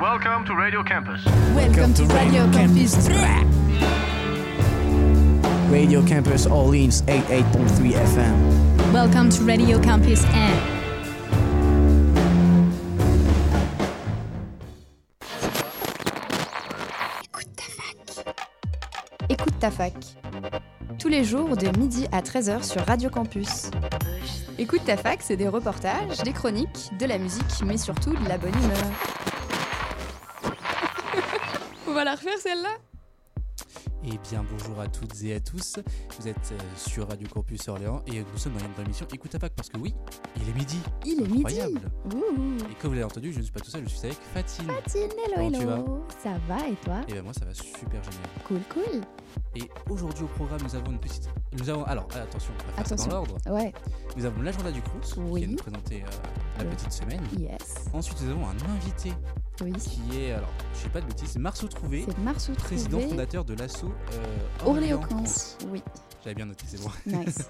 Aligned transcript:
Welcome 0.00 0.46
to 0.46 0.54
Radio 0.54 0.82
Campus. 0.82 1.22
Welcome 1.54 1.92
to 1.92 2.04
Radio 2.06 2.50
Campus. 2.52 3.06
Radio 5.70 6.02
Campus 6.06 6.46
Orleans 6.46 7.02
88.3 7.02 7.92
FM. 7.92 8.92
Welcome 8.94 9.28
to 9.28 9.44
Radio 9.44 9.78
Campus 9.78 10.24
N. 10.24 10.56
Écoute 19.28 19.58
ta 19.60 19.70
fac. 19.70 19.92
Tous 20.98 21.08
les 21.08 21.24
jours 21.24 21.58
de 21.58 21.78
midi 21.78 22.06
à 22.10 22.22
13h 22.22 22.62
sur 22.62 22.86
Radio 22.86 23.10
Campus. 23.10 23.70
Écoute 24.58 24.82
ta 24.86 24.96
fac, 24.96 25.20
c'est 25.20 25.36
des 25.36 25.48
reportages, 25.48 26.22
des 26.24 26.32
chroniques, 26.32 26.90
de 26.98 27.04
la 27.04 27.18
musique, 27.18 27.62
mais 27.66 27.76
surtout 27.76 28.14
de 28.14 28.28
la 28.28 28.38
bonne 28.38 28.54
humeur. 28.54 29.19
Va 32.00 32.04
la 32.04 32.12
refaire 32.14 32.38
celle-là? 32.38 32.78
Eh 34.04 34.16
bien, 34.30 34.42
bonjour 34.50 34.80
à 34.80 34.88
toutes 34.88 35.22
et 35.22 35.34
à 35.34 35.40
tous. 35.40 35.78
Vous 36.18 36.28
êtes 36.28 36.52
euh, 36.52 36.58
sur 36.74 37.06
Radio 37.06 37.28
Campus 37.28 37.68
Orléans 37.68 38.02
et 38.06 38.20
nous 38.20 38.38
sommes 38.38 38.54
dans 38.54 38.60
une 38.60 38.84
émission 38.86 39.06
Écoute 39.12 39.32
ta 39.32 39.38
fac 39.38 39.52
parce 39.54 39.68
que 39.68 39.76
oui, 39.76 39.94
il 40.40 40.48
est 40.48 40.54
midi. 40.54 40.78
Il 41.04 41.20
est 41.20 41.26
midi. 41.28 41.36
Incroyable. 41.40 41.90
Ouh. 42.14 42.56
Et 42.70 42.74
comme 42.80 42.88
vous 42.88 42.92
l'avez 42.92 43.04
entendu, 43.04 43.34
je 43.34 43.38
ne 43.40 43.42
suis 43.42 43.52
pas 43.52 43.60
tout 43.60 43.68
seul, 43.70 43.82
je 43.86 43.90
suis 43.94 44.06
avec 44.06 44.16
Fatine. 44.32 44.66
Fatine, 44.68 45.10
hello, 45.26 45.34
Comment 45.36 45.50
tu 45.50 45.62
hello. 45.62 46.04
Ça 46.22 46.30
va 46.48 46.66
et 46.68 46.74
toi? 46.76 47.02
Et 47.06 47.12
bien 47.12 47.22
moi 47.22 47.34
ça 47.34 47.44
va 47.44 47.52
super 47.52 48.02
génial. 48.02 48.28
Cool, 48.48 48.60
cool. 48.72 49.00
Et 49.54 49.68
aujourd'hui 49.90 50.24
au 50.24 50.28
programme 50.28 50.60
nous 50.62 50.74
avons 50.74 50.92
une 50.92 50.98
petite... 51.00 51.28
Nous 51.58 51.68
avons... 51.68 51.84
Alors 51.84 52.08
attention, 52.14 52.54
on 52.54 52.66
va 52.66 52.72
faire 52.72 52.86
ça 52.86 52.94
Attention. 52.94 53.10
dans 53.10 53.16
l'ordre. 53.16 53.36
Ouais, 53.50 53.74
Nous 54.16 54.24
avons 54.24 54.40
l'agenda 54.40 54.72
du 54.72 54.80
Crous 54.80 55.16
Oui. 55.18 55.40
qui 55.42 55.46
va 55.48 55.52
nous 55.52 55.58
présenter 55.58 56.02
euh, 56.02 56.64
la 56.64 56.64
petite 56.64 56.92
semaine. 56.92 57.20
yes. 57.38 57.84
Ensuite 57.92 58.22
nous 58.22 58.30
avons 58.30 58.46
un 58.46 58.70
invité 58.74 59.12
Oui. 59.62 59.72
qui 59.72 60.00
est... 60.18 60.32
Alors 60.32 60.48
je 60.74 60.78
sais 60.78 60.88
pas 60.88 61.00
de 61.00 61.06
bêtises, 61.06 61.30
c'est 61.30 61.38
Marceau 61.38 61.68
Trouvé, 61.68 62.06
Marceau 62.22 62.52
président 62.54 62.98
Trouvé, 62.98 63.08
fondateur 63.10 63.44
de 63.44 63.54
l'assaut 63.54 63.92
euh, 64.14 64.66
Orléans-Camps. 64.66 65.56
Oui, 65.68 65.82
J'avais 66.22 66.34
bien 66.34 66.46
noté, 66.46 66.64
c'est 66.66 66.80
bon. 66.80 66.90
nice. 67.06 67.38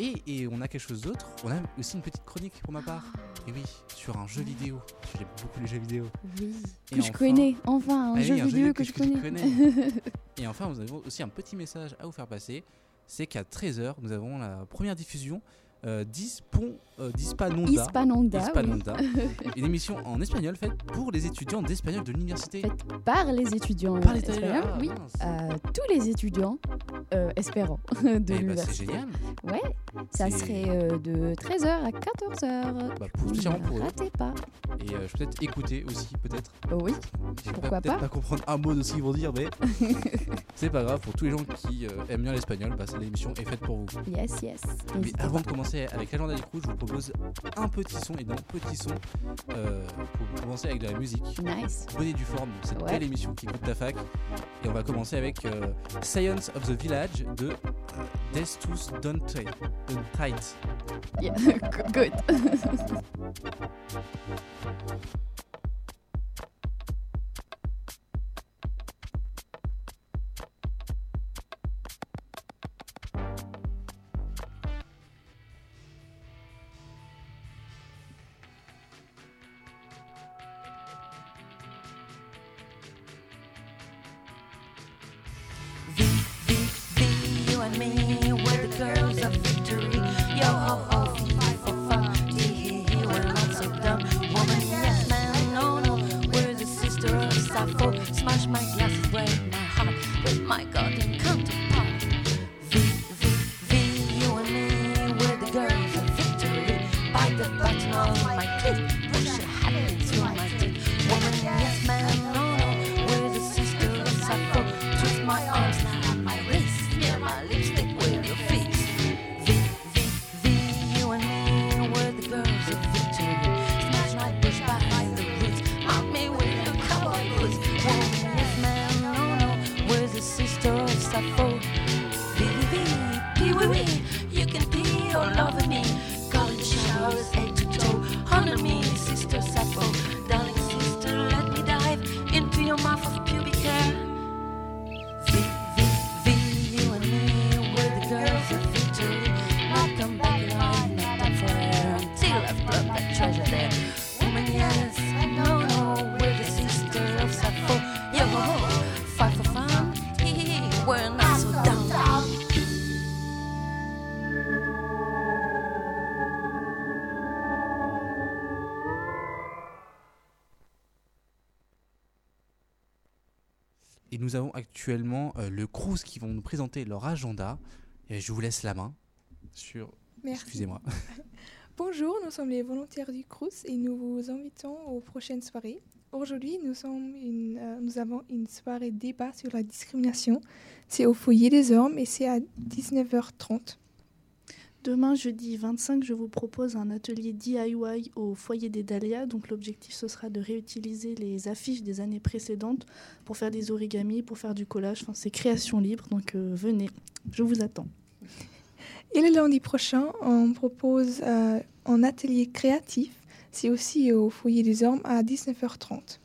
Et, 0.00 0.22
et 0.28 0.46
on 0.46 0.60
a 0.60 0.68
quelque 0.68 0.86
chose 0.86 1.00
d'autre, 1.00 1.26
on 1.42 1.50
a 1.50 1.56
aussi 1.76 1.96
une 1.96 2.02
petite 2.02 2.24
chronique 2.24 2.52
pour 2.62 2.72
ma 2.72 2.82
part. 2.82 3.02
Et 3.48 3.52
oui, 3.52 3.62
sur 3.96 4.16
un 4.16 4.28
jeu 4.28 4.42
vidéo. 4.42 4.78
J'aime 5.16 5.26
beaucoup 5.42 5.58
les 5.60 5.66
jeux 5.66 5.78
vidéo. 5.78 6.04
Oui. 6.38 6.54
Et 6.92 6.96
Que 6.96 7.02
je 7.02 7.10
connais, 7.10 7.56
enfin, 7.66 8.12
un 8.12 8.16
Ah 8.16 8.22
jeu 8.22 8.34
oui, 8.34 8.42
vidéo 8.42 8.72
que, 8.72 8.84
je 8.84 8.92
tu 8.92 9.00
connais. 9.00 9.18
Et 10.36 10.46
enfin, 10.46 10.68
nous 10.68 10.78
avons 10.78 11.02
aussi 11.04 11.20
un 11.24 11.28
petit 11.28 11.56
message 11.56 11.96
à 11.98 12.06
vous 12.06 12.12
faire 12.12 12.28
passer. 12.28 12.62
C'est 13.08 13.26
qu'à 13.26 13.42
13h, 13.42 13.94
nous 14.00 14.12
avons 14.12 14.38
la 14.38 14.66
première 14.70 14.94
diffusion 14.94 15.42
euh, 15.86 16.02
d'Ispon, 16.04 16.72
euh, 16.98 17.10
d'Hispanonda. 17.12 17.70
Hispanonda, 17.70 18.38
oui. 18.38 18.44
Hispanonda. 18.46 18.96
une 19.56 19.64
émission 19.64 19.96
en 20.04 20.20
espagnol 20.20 20.56
faite 20.56 20.82
pour 20.82 21.12
les 21.12 21.24
étudiants 21.26 21.62
d'espagnol 21.62 22.02
de 22.04 22.12
l'université. 22.12 22.62
Faite 22.62 22.84
par 23.04 23.26
les 23.32 23.54
étudiants 23.54 23.98
Par 24.00 24.12
les 24.14 24.20
espagnols, 24.20 24.64
ah, 24.64 24.78
oui. 24.80 24.88
mince. 24.88 25.12
Euh, 25.24 25.56
tous 25.72 25.94
les 25.94 26.08
étudiants 26.08 26.58
euh, 27.14 27.30
espérants 27.36 27.78
de 28.02 28.08
Eh 28.08 28.18
bah, 28.18 28.24
c'est 28.26 28.38
l'université. 28.38 28.86
génial. 28.86 29.08
Ouais, 29.44 29.62
ça 30.10 30.30
C'est- 30.30 30.38
serait 30.38 30.64
euh, 30.68 30.98
de 30.98 31.34
13h 31.34 31.68
à 31.68 31.90
14h. 31.90 32.98
Bah, 32.98 33.06
pour- 33.12 33.76
eux. 33.78 33.80
Ratez 33.82 34.10
pas. 34.10 34.34
Et 34.80 34.94
euh, 34.94 35.06
je 35.06 35.12
peux 35.12 35.18
peut-être 35.18 35.42
écouter 35.42 35.84
aussi, 35.86 36.08
peut-être. 36.22 36.50
Oh 36.72 36.78
oui, 36.82 36.92
Pourquoi 37.54 37.80
peut-être 37.80 37.94
pas 37.94 38.00
pas 38.00 38.08
comprendre 38.08 38.42
un 38.46 38.56
mot 38.56 38.74
de 38.74 38.82
ce 38.82 38.94
qu'ils 38.94 39.02
vont 39.02 39.12
dire, 39.12 39.32
mais 39.36 39.46
c'est 40.54 40.70
pas 40.70 40.82
grave. 40.82 41.00
Pour 41.00 41.14
tous 41.14 41.24
les 41.26 41.30
gens 41.30 41.44
qui 41.68 41.86
aiment 42.08 42.22
bien 42.22 42.32
l'espagnol, 42.32 42.74
bah, 42.76 42.84
cette 42.86 43.02
émission 43.02 43.32
est 43.34 43.44
faite 43.48 43.60
pour 43.60 43.76
vous. 43.76 43.86
yes, 44.16 44.42
yes. 44.42 44.60
Mais 45.00 45.12
avant 45.18 45.36
pas. 45.38 45.42
de 45.42 45.46
commencer 45.50 45.67
avec 45.74 46.12
l'agenda 46.12 46.34
crews, 46.36 46.60
je 46.64 46.70
vous 46.70 46.76
propose 46.76 47.12
un 47.56 47.68
petit 47.68 47.96
son 47.96 48.14
et 48.14 48.24
d'un 48.24 48.36
petit 48.36 48.76
son 48.76 48.90
euh, 49.50 49.84
pour 50.12 50.42
commencer 50.42 50.68
avec 50.68 50.82
de 50.82 50.88
la 50.88 50.98
musique. 50.98 51.22
Nice. 51.42 51.86
Bonnet 51.96 52.12
du 52.12 52.24
forme, 52.24 52.50
cette 52.62 52.80
Ouais. 52.82 52.92
belle 52.92 53.02
émission 53.04 53.34
qui 53.34 53.46
écoute 53.46 53.62
ta 53.62 53.74
fac. 53.74 53.96
Et 54.64 54.68
on 54.68 54.72
va 54.72 54.82
commencer 54.82 55.16
avec 55.16 55.44
euh, 55.44 55.66
Science 56.02 56.50
of 56.54 56.62
the 56.64 56.80
Village 56.80 57.24
de 57.36 57.50
euh, 57.50 57.54
Destus 58.32 58.90
Tight. 60.16 60.56
Yeah. 61.20 61.34
Good. 61.92 62.12
nous 174.28 174.36
avons 174.36 174.50
actuellement 174.50 175.32
euh, 175.38 175.48
le 175.48 175.66
Crous 175.66 176.02
qui 176.04 176.18
vont 176.18 176.28
nous 176.28 176.42
présenter 176.42 176.84
leur 176.84 177.06
agenda. 177.06 177.58
Et 178.10 178.20
je 178.20 178.30
vous 178.30 178.42
laisse 178.42 178.62
la 178.62 178.74
main 178.74 178.94
sur. 179.52 179.90
Excusez-moi. 180.22 180.82
Bonjour, 181.78 182.14
nous 182.22 182.30
sommes 182.30 182.50
les 182.50 182.60
volontaires 182.60 183.10
du 183.10 183.24
Crous 183.24 183.64
et 183.64 183.74
nous 183.78 183.96
vous 183.96 184.30
invitons 184.30 184.76
aux 184.86 185.00
prochaines 185.00 185.40
soirées. 185.40 185.80
Aujourd'hui, 186.12 186.58
nous, 186.62 186.74
sommes 186.74 187.14
une, 187.16 187.56
euh, 187.58 187.80
nous 187.80 187.98
avons 187.98 188.22
une 188.28 188.46
soirée 188.46 188.90
débat 188.90 189.32
sur 189.32 189.50
la 189.54 189.62
discrimination. 189.62 190.42
C'est 190.88 191.06
au 191.06 191.14
foyer 191.14 191.48
des 191.48 191.72
hommes 191.72 191.98
et 191.98 192.04
c'est 192.04 192.28
à 192.28 192.38
19h30. 192.38 193.78
Demain, 194.88 195.14
jeudi 195.14 195.58
25, 195.58 196.02
je 196.02 196.14
vous 196.14 196.28
propose 196.28 196.74
un 196.74 196.90
atelier 196.90 197.34
DIY 197.34 198.10
au 198.16 198.34
foyer 198.34 198.70
des 198.70 198.82
Dahlias. 198.82 199.26
Donc 199.26 199.50
l'objectif, 199.50 199.92
ce 199.92 200.08
sera 200.08 200.30
de 200.30 200.40
réutiliser 200.40 201.14
les 201.14 201.46
affiches 201.46 201.82
des 201.82 202.00
années 202.00 202.20
précédentes 202.20 202.86
pour 203.26 203.36
faire 203.36 203.50
des 203.50 203.70
origamis, 203.70 204.22
pour 204.22 204.38
faire 204.38 204.54
du 204.54 204.64
collage. 204.64 205.02
Enfin, 205.02 205.12
c'est 205.12 205.28
création 205.28 205.78
libre, 205.78 206.08
donc 206.08 206.34
euh, 206.34 206.54
venez, 206.54 206.88
je 207.30 207.42
vous 207.42 207.62
attends. 207.62 207.86
Et 209.14 209.20
le 209.20 209.28
lundi 209.34 209.60
prochain, 209.60 210.06
on 210.22 210.54
propose 210.54 211.20
euh, 211.22 211.60
un 211.84 212.02
atelier 212.02 212.46
créatif. 212.46 213.12
C'est 213.52 213.68
aussi 213.68 214.10
au 214.12 214.30
foyer 214.30 214.62
des 214.62 214.84
hommes 214.84 215.02
à 215.04 215.22
19h30. 215.22 216.18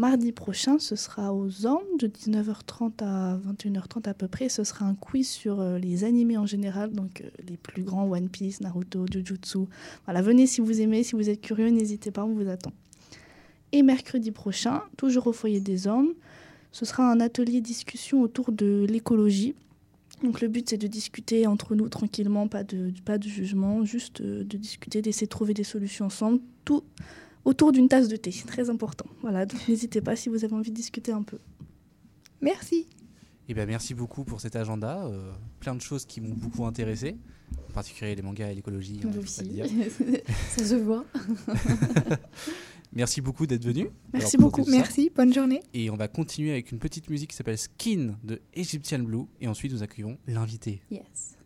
Mardi 0.00 0.32
prochain, 0.32 0.78
ce 0.78 0.96
sera 0.96 1.34
aux 1.34 1.66
Ormes 1.66 1.98
de 1.98 2.06
19h30 2.06 3.04
à 3.04 3.36
21h30 3.36 4.08
à 4.08 4.14
peu 4.14 4.28
près. 4.28 4.48
Ce 4.48 4.64
sera 4.64 4.86
un 4.86 4.94
quiz 4.94 5.28
sur 5.28 5.60
euh, 5.60 5.78
les 5.78 6.04
animés 6.04 6.38
en 6.38 6.46
général, 6.46 6.92
donc 6.92 7.20
euh, 7.20 7.28
les 7.46 7.58
plus 7.58 7.82
grands 7.82 8.08
One 8.10 8.30
Piece, 8.30 8.62
Naruto, 8.62 9.04
Jujutsu. 9.12 9.58
Voilà, 10.06 10.22
venez 10.22 10.46
si 10.46 10.62
vous 10.62 10.80
aimez, 10.80 11.02
si 11.02 11.16
vous 11.16 11.28
êtes 11.28 11.42
curieux, 11.42 11.68
n'hésitez 11.68 12.10
pas, 12.10 12.24
on 12.24 12.32
vous 12.32 12.48
attend. 12.48 12.72
Et 13.72 13.82
mercredi 13.82 14.30
prochain, 14.30 14.80
toujours 14.96 15.26
au 15.26 15.34
foyer 15.34 15.60
des 15.60 15.86
hommes, 15.86 16.14
ce 16.72 16.86
sera 16.86 17.12
un 17.12 17.20
atelier 17.20 17.60
discussion 17.60 18.22
autour 18.22 18.52
de 18.52 18.86
l'écologie. 18.88 19.54
Donc 20.22 20.40
le 20.40 20.48
but 20.48 20.66
c'est 20.70 20.78
de 20.78 20.86
discuter 20.86 21.46
entre 21.46 21.74
nous 21.74 21.90
tranquillement, 21.90 22.48
pas 22.48 22.64
de, 22.64 22.90
pas 23.04 23.18
de 23.18 23.28
jugement, 23.28 23.84
juste 23.84 24.22
euh, 24.22 24.44
de 24.44 24.56
discuter, 24.56 25.02
d'essayer 25.02 25.26
de 25.26 25.30
trouver 25.30 25.52
des 25.52 25.62
solutions 25.62 26.06
ensemble, 26.06 26.40
tout 26.64 26.84
autour 27.44 27.72
d'une 27.72 27.88
tasse 27.88 28.08
de 28.08 28.16
thé, 28.16 28.30
très 28.46 28.70
important. 28.70 29.06
Voilà, 29.22 29.46
donc 29.46 29.66
n'hésitez 29.68 30.00
pas 30.00 30.16
si 30.16 30.28
vous 30.28 30.44
avez 30.44 30.54
envie 30.54 30.70
de 30.70 30.76
discuter 30.76 31.12
un 31.12 31.22
peu. 31.22 31.38
Merci. 32.40 32.86
Eh 33.48 33.54
bien, 33.54 33.66
merci 33.66 33.94
beaucoup 33.94 34.24
pour 34.24 34.40
cet 34.40 34.54
agenda. 34.56 35.04
euh, 35.06 35.32
plein 35.58 35.74
de 35.74 35.80
choses 35.80 36.04
qui 36.06 36.20
m'ont 36.20 36.34
beaucoup 36.34 36.64
intéressé, 36.66 37.16
en 37.68 37.72
particulier 37.72 38.14
les 38.14 38.22
mangas 38.22 38.50
et 38.50 38.54
l'écologie. 38.54 39.00
hein. 39.04 39.10
Ça 40.56 40.64
se 40.64 40.74
voit. 40.76 41.04
Merci 42.92 43.20
beaucoup 43.20 43.46
d'être 43.46 43.64
venu. 43.64 43.88
Merci 44.12 44.36
Alors, 44.36 44.50
beaucoup. 44.50 44.68
Merci. 44.68 45.10
Bonne 45.14 45.32
journée. 45.32 45.62
Et 45.74 45.90
on 45.90 45.96
va 45.96 46.08
continuer 46.08 46.50
avec 46.50 46.72
une 46.72 46.78
petite 46.80 47.08
musique 47.08 47.30
qui 47.30 47.36
s'appelle 47.36 47.56
Skin 47.58 48.16
de 48.24 48.40
Egyptian 48.52 48.98
Blue. 49.00 49.26
Et 49.40 49.46
ensuite, 49.46 49.72
nous 49.72 49.82
accueillons 49.82 50.18
l'invité. 50.26 50.82
Yes. 50.90 51.36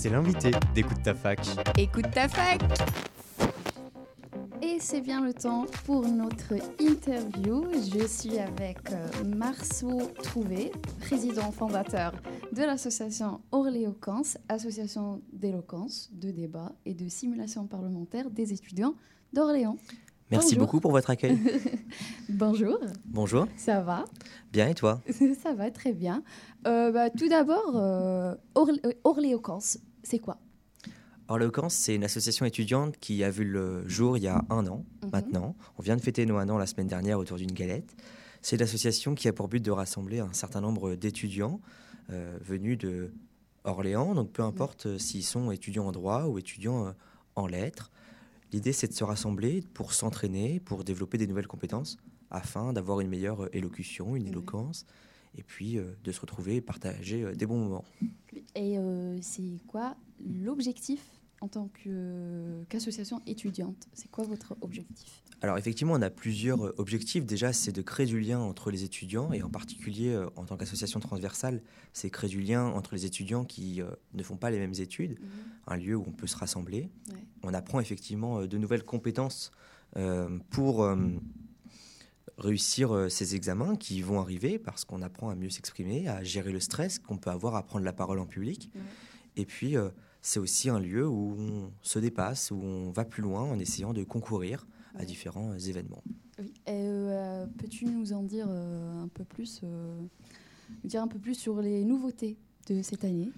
C'est 0.00 0.08
l'invité 0.08 0.50
d'Écoute 0.74 1.02
ta 1.04 1.12
fac. 1.12 1.40
Écoute 1.76 2.10
ta 2.10 2.26
fac. 2.26 2.58
Et 4.62 4.78
c'est 4.80 5.02
bien 5.02 5.22
le 5.22 5.34
temps 5.34 5.66
pour 5.84 6.08
notre 6.08 6.54
interview. 6.80 7.66
Je 7.74 8.06
suis 8.06 8.38
avec 8.38 8.78
euh, 8.92 9.24
Marceau 9.26 10.00
Trouvé, 10.22 10.72
président 11.00 11.52
fondateur 11.52 12.14
de 12.50 12.62
l'association 12.62 13.42
Orléoquence, 13.52 14.38
association 14.48 15.20
d'éloquence, 15.34 16.08
de 16.14 16.30
débat 16.30 16.72
et 16.86 16.94
de 16.94 17.06
simulation 17.10 17.66
parlementaire 17.66 18.30
des 18.30 18.54
étudiants 18.54 18.94
d'Orléans. 19.34 19.76
Merci 20.30 20.54
Bonjour. 20.54 20.60
beaucoup 20.60 20.80
pour 20.80 20.92
votre 20.92 21.10
accueil. 21.10 21.36
Bonjour, 22.28 22.78
Bonjour. 23.04 23.46
ça 23.56 23.80
va? 23.80 24.04
Bien 24.52 24.68
et 24.68 24.74
toi? 24.74 25.00
Ça 25.42 25.54
va 25.54 25.70
très 25.72 25.92
bien. 25.92 26.22
Euh, 26.68 26.92
bah, 26.92 27.10
tout 27.10 27.28
d'abord, 27.28 27.72
euh, 27.74 28.34
euh, 28.56 28.92
Orléoquence, 29.02 29.78
c'est 30.02 30.18
quoi? 30.18 30.38
Orléoquence, 31.28 31.74
c'est 31.74 31.94
une 31.94 32.02
association 32.04 32.44
étudiante 32.44 32.96
qui 32.98 33.22
a 33.22 33.30
vu 33.30 33.44
le 33.44 33.86
jour 33.88 34.16
il 34.16 34.24
y 34.24 34.28
a 34.28 34.44
un 34.50 34.66
an 34.66 34.84
Mhm. 35.02 35.10
maintenant. 35.12 35.56
On 35.78 35.82
vient 35.82 35.96
de 35.96 36.00
fêter 36.00 36.26
nos 36.26 36.36
un 36.38 36.48
an 36.48 36.58
la 36.58 36.66
semaine 36.66 36.88
dernière 36.88 37.18
autour 37.18 37.36
d'une 37.36 37.52
galette. 37.52 37.94
C'est 38.42 38.56
une 38.56 38.62
association 38.62 39.14
qui 39.14 39.28
a 39.28 39.32
pour 39.32 39.48
but 39.48 39.62
de 39.62 39.70
rassembler 39.70 40.18
un 40.20 40.32
certain 40.32 40.60
nombre 40.60 40.96
d'étudiants 40.96 41.60
euh, 42.10 42.36
venus 42.40 42.78
de 42.78 43.12
Orléans, 43.64 44.14
donc 44.14 44.32
peu 44.32 44.42
importe 44.42 44.86
euh, 44.86 44.98
s'ils 44.98 45.22
sont 45.22 45.50
étudiants 45.50 45.86
en 45.86 45.92
droit 45.92 46.24
ou 46.24 46.38
étudiants 46.38 46.86
euh, 46.86 46.92
en 47.36 47.46
lettres. 47.46 47.90
L'idée, 48.52 48.72
c'est 48.72 48.88
de 48.88 48.94
se 48.94 49.04
rassembler 49.04 49.62
pour 49.74 49.92
s'entraîner, 49.92 50.58
pour 50.58 50.82
développer 50.82 51.18
des 51.18 51.26
nouvelles 51.28 51.46
compétences, 51.46 51.98
afin 52.30 52.72
d'avoir 52.72 53.00
une 53.00 53.08
meilleure 53.08 53.54
élocution, 53.54 54.16
une 54.16 54.26
éloquence, 54.26 54.86
et 55.36 55.42
puis 55.42 55.78
euh, 55.78 55.92
de 56.02 56.12
se 56.12 56.20
retrouver 56.20 56.56
et 56.56 56.60
partager 56.60 57.22
euh, 57.22 57.34
des 57.34 57.46
bons 57.46 57.58
moments. 57.58 57.84
Et 58.54 58.78
euh, 58.78 59.18
c'est 59.22 59.60
quoi 59.66 59.96
l'objectif 60.24 61.00
en 61.40 61.48
tant 61.48 61.70
qu'association 62.68 63.22
étudiante? 63.26 63.88
C'est 63.94 64.10
quoi 64.10 64.24
votre 64.24 64.56
objectif? 64.60 65.22
Alors 65.42 65.56
effectivement, 65.56 65.94
on 65.94 66.02
a 66.02 66.10
plusieurs 66.10 66.78
objectifs. 66.78 67.24
Déjà, 67.24 67.54
c'est 67.54 67.72
de 67.72 67.80
créer 67.80 68.04
du 68.04 68.20
lien 68.20 68.40
entre 68.40 68.70
les 68.70 68.84
étudiants 68.84 69.32
et 69.32 69.42
en 69.42 69.48
particulier 69.48 70.14
en 70.36 70.44
tant 70.44 70.58
qu'association 70.58 71.00
transversale, 71.00 71.62
c'est 71.94 72.10
créer 72.10 72.28
du 72.28 72.42
lien 72.42 72.66
entre 72.66 72.94
les 72.94 73.06
étudiants 73.06 73.46
qui 73.46 73.80
euh, 73.80 73.88
ne 74.12 74.22
font 74.22 74.36
pas 74.36 74.50
les 74.50 74.58
mêmes 74.58 74.74
études, 74.78 75.18
un 75.66 75.78
lieu 75.78 75.96
où 75.96 76.04
on 76.06 76.12
peut 76.12 76.26
se 76.26 76.36
rassembler. 76.36 76.90
Ouais. 77.08 77.24
On 77.42 77.54
apprend 77.54 77.80
effectivement 77.80 78.44
de 78.44 78.58
nouvelles 78.58 78.84
compétences 78.84 79.50
euh, 79.96 80.38
pour 80.50 80.84
euh, 80.84 80.96
réussir 82.40 82.92
euh, 82.94 83.08
ces 83.08 83.34
examens 83.36 83.76
qui 83.76 84.02
vont 84.02 84.20
arriver 84.20 84.58
parce 84.58 84.84
qu'on 84.84 85.02
apprend 85.02 85.28
à 85.30 85.34
mieux 85.34 85.50
s'exprimer, 85.50 86.08
à 86.08 86.22
gérer 86.24 86.52
le 86.52 86.60
stress 86.60 86.98
qu'on 86.98 87.16
peut 87.18 87.30
avoir 87.30 87.54
à 87.54 87.62
prendre 87.62 87.84
la 87.84 87.92
parole 87.92 88.18
en 88.18 88.26
public. 88.26 88.70
Et 89.36 89.44
puis, 89.46 89.76
euh, 89.76 89.90
c'est 90.22 90.40
aussi 90.40 90.68
un 90.68 90.80
lieu 90.80 91.06
où 91.06 91.34
on 91.38 91.70
se 91.82 91.98
dépasse, 91.98 92.50
où 92.50 92.56
on 92.60 92.90
va 92.90 93.04
plus 93.04 93.22
loin 93.22 93.42
en 93.42 93.58
essayant 93.58 93.92
de 93.92 94.02
concourir 94.04 94.66
à 94.96 95.04
différents 95.04 95.52
euh, 95.52 95.58
événements. 95.58 96.02
Oui. 96.38 96.52
Euh, 96.68 97.46
Peux-tu 97.58 97.84
nous 97.86 98.12
en 98.12 98.22
dire 98.22 98.48
un 98.48 99.08
peu 99.12 99.24
plus, 99.24 99.60
euh, 99.62 100.00
dire 100.84 101.02
un 101.02 101.08
peu 101.08 101.18
plus 101.18 101.34
sur 101.34 101.60
les 101.60 101.84
nouveautés 101.84 102.38
de 102.68 102.82
cette 102.82 103.04
année? 103.04 103.30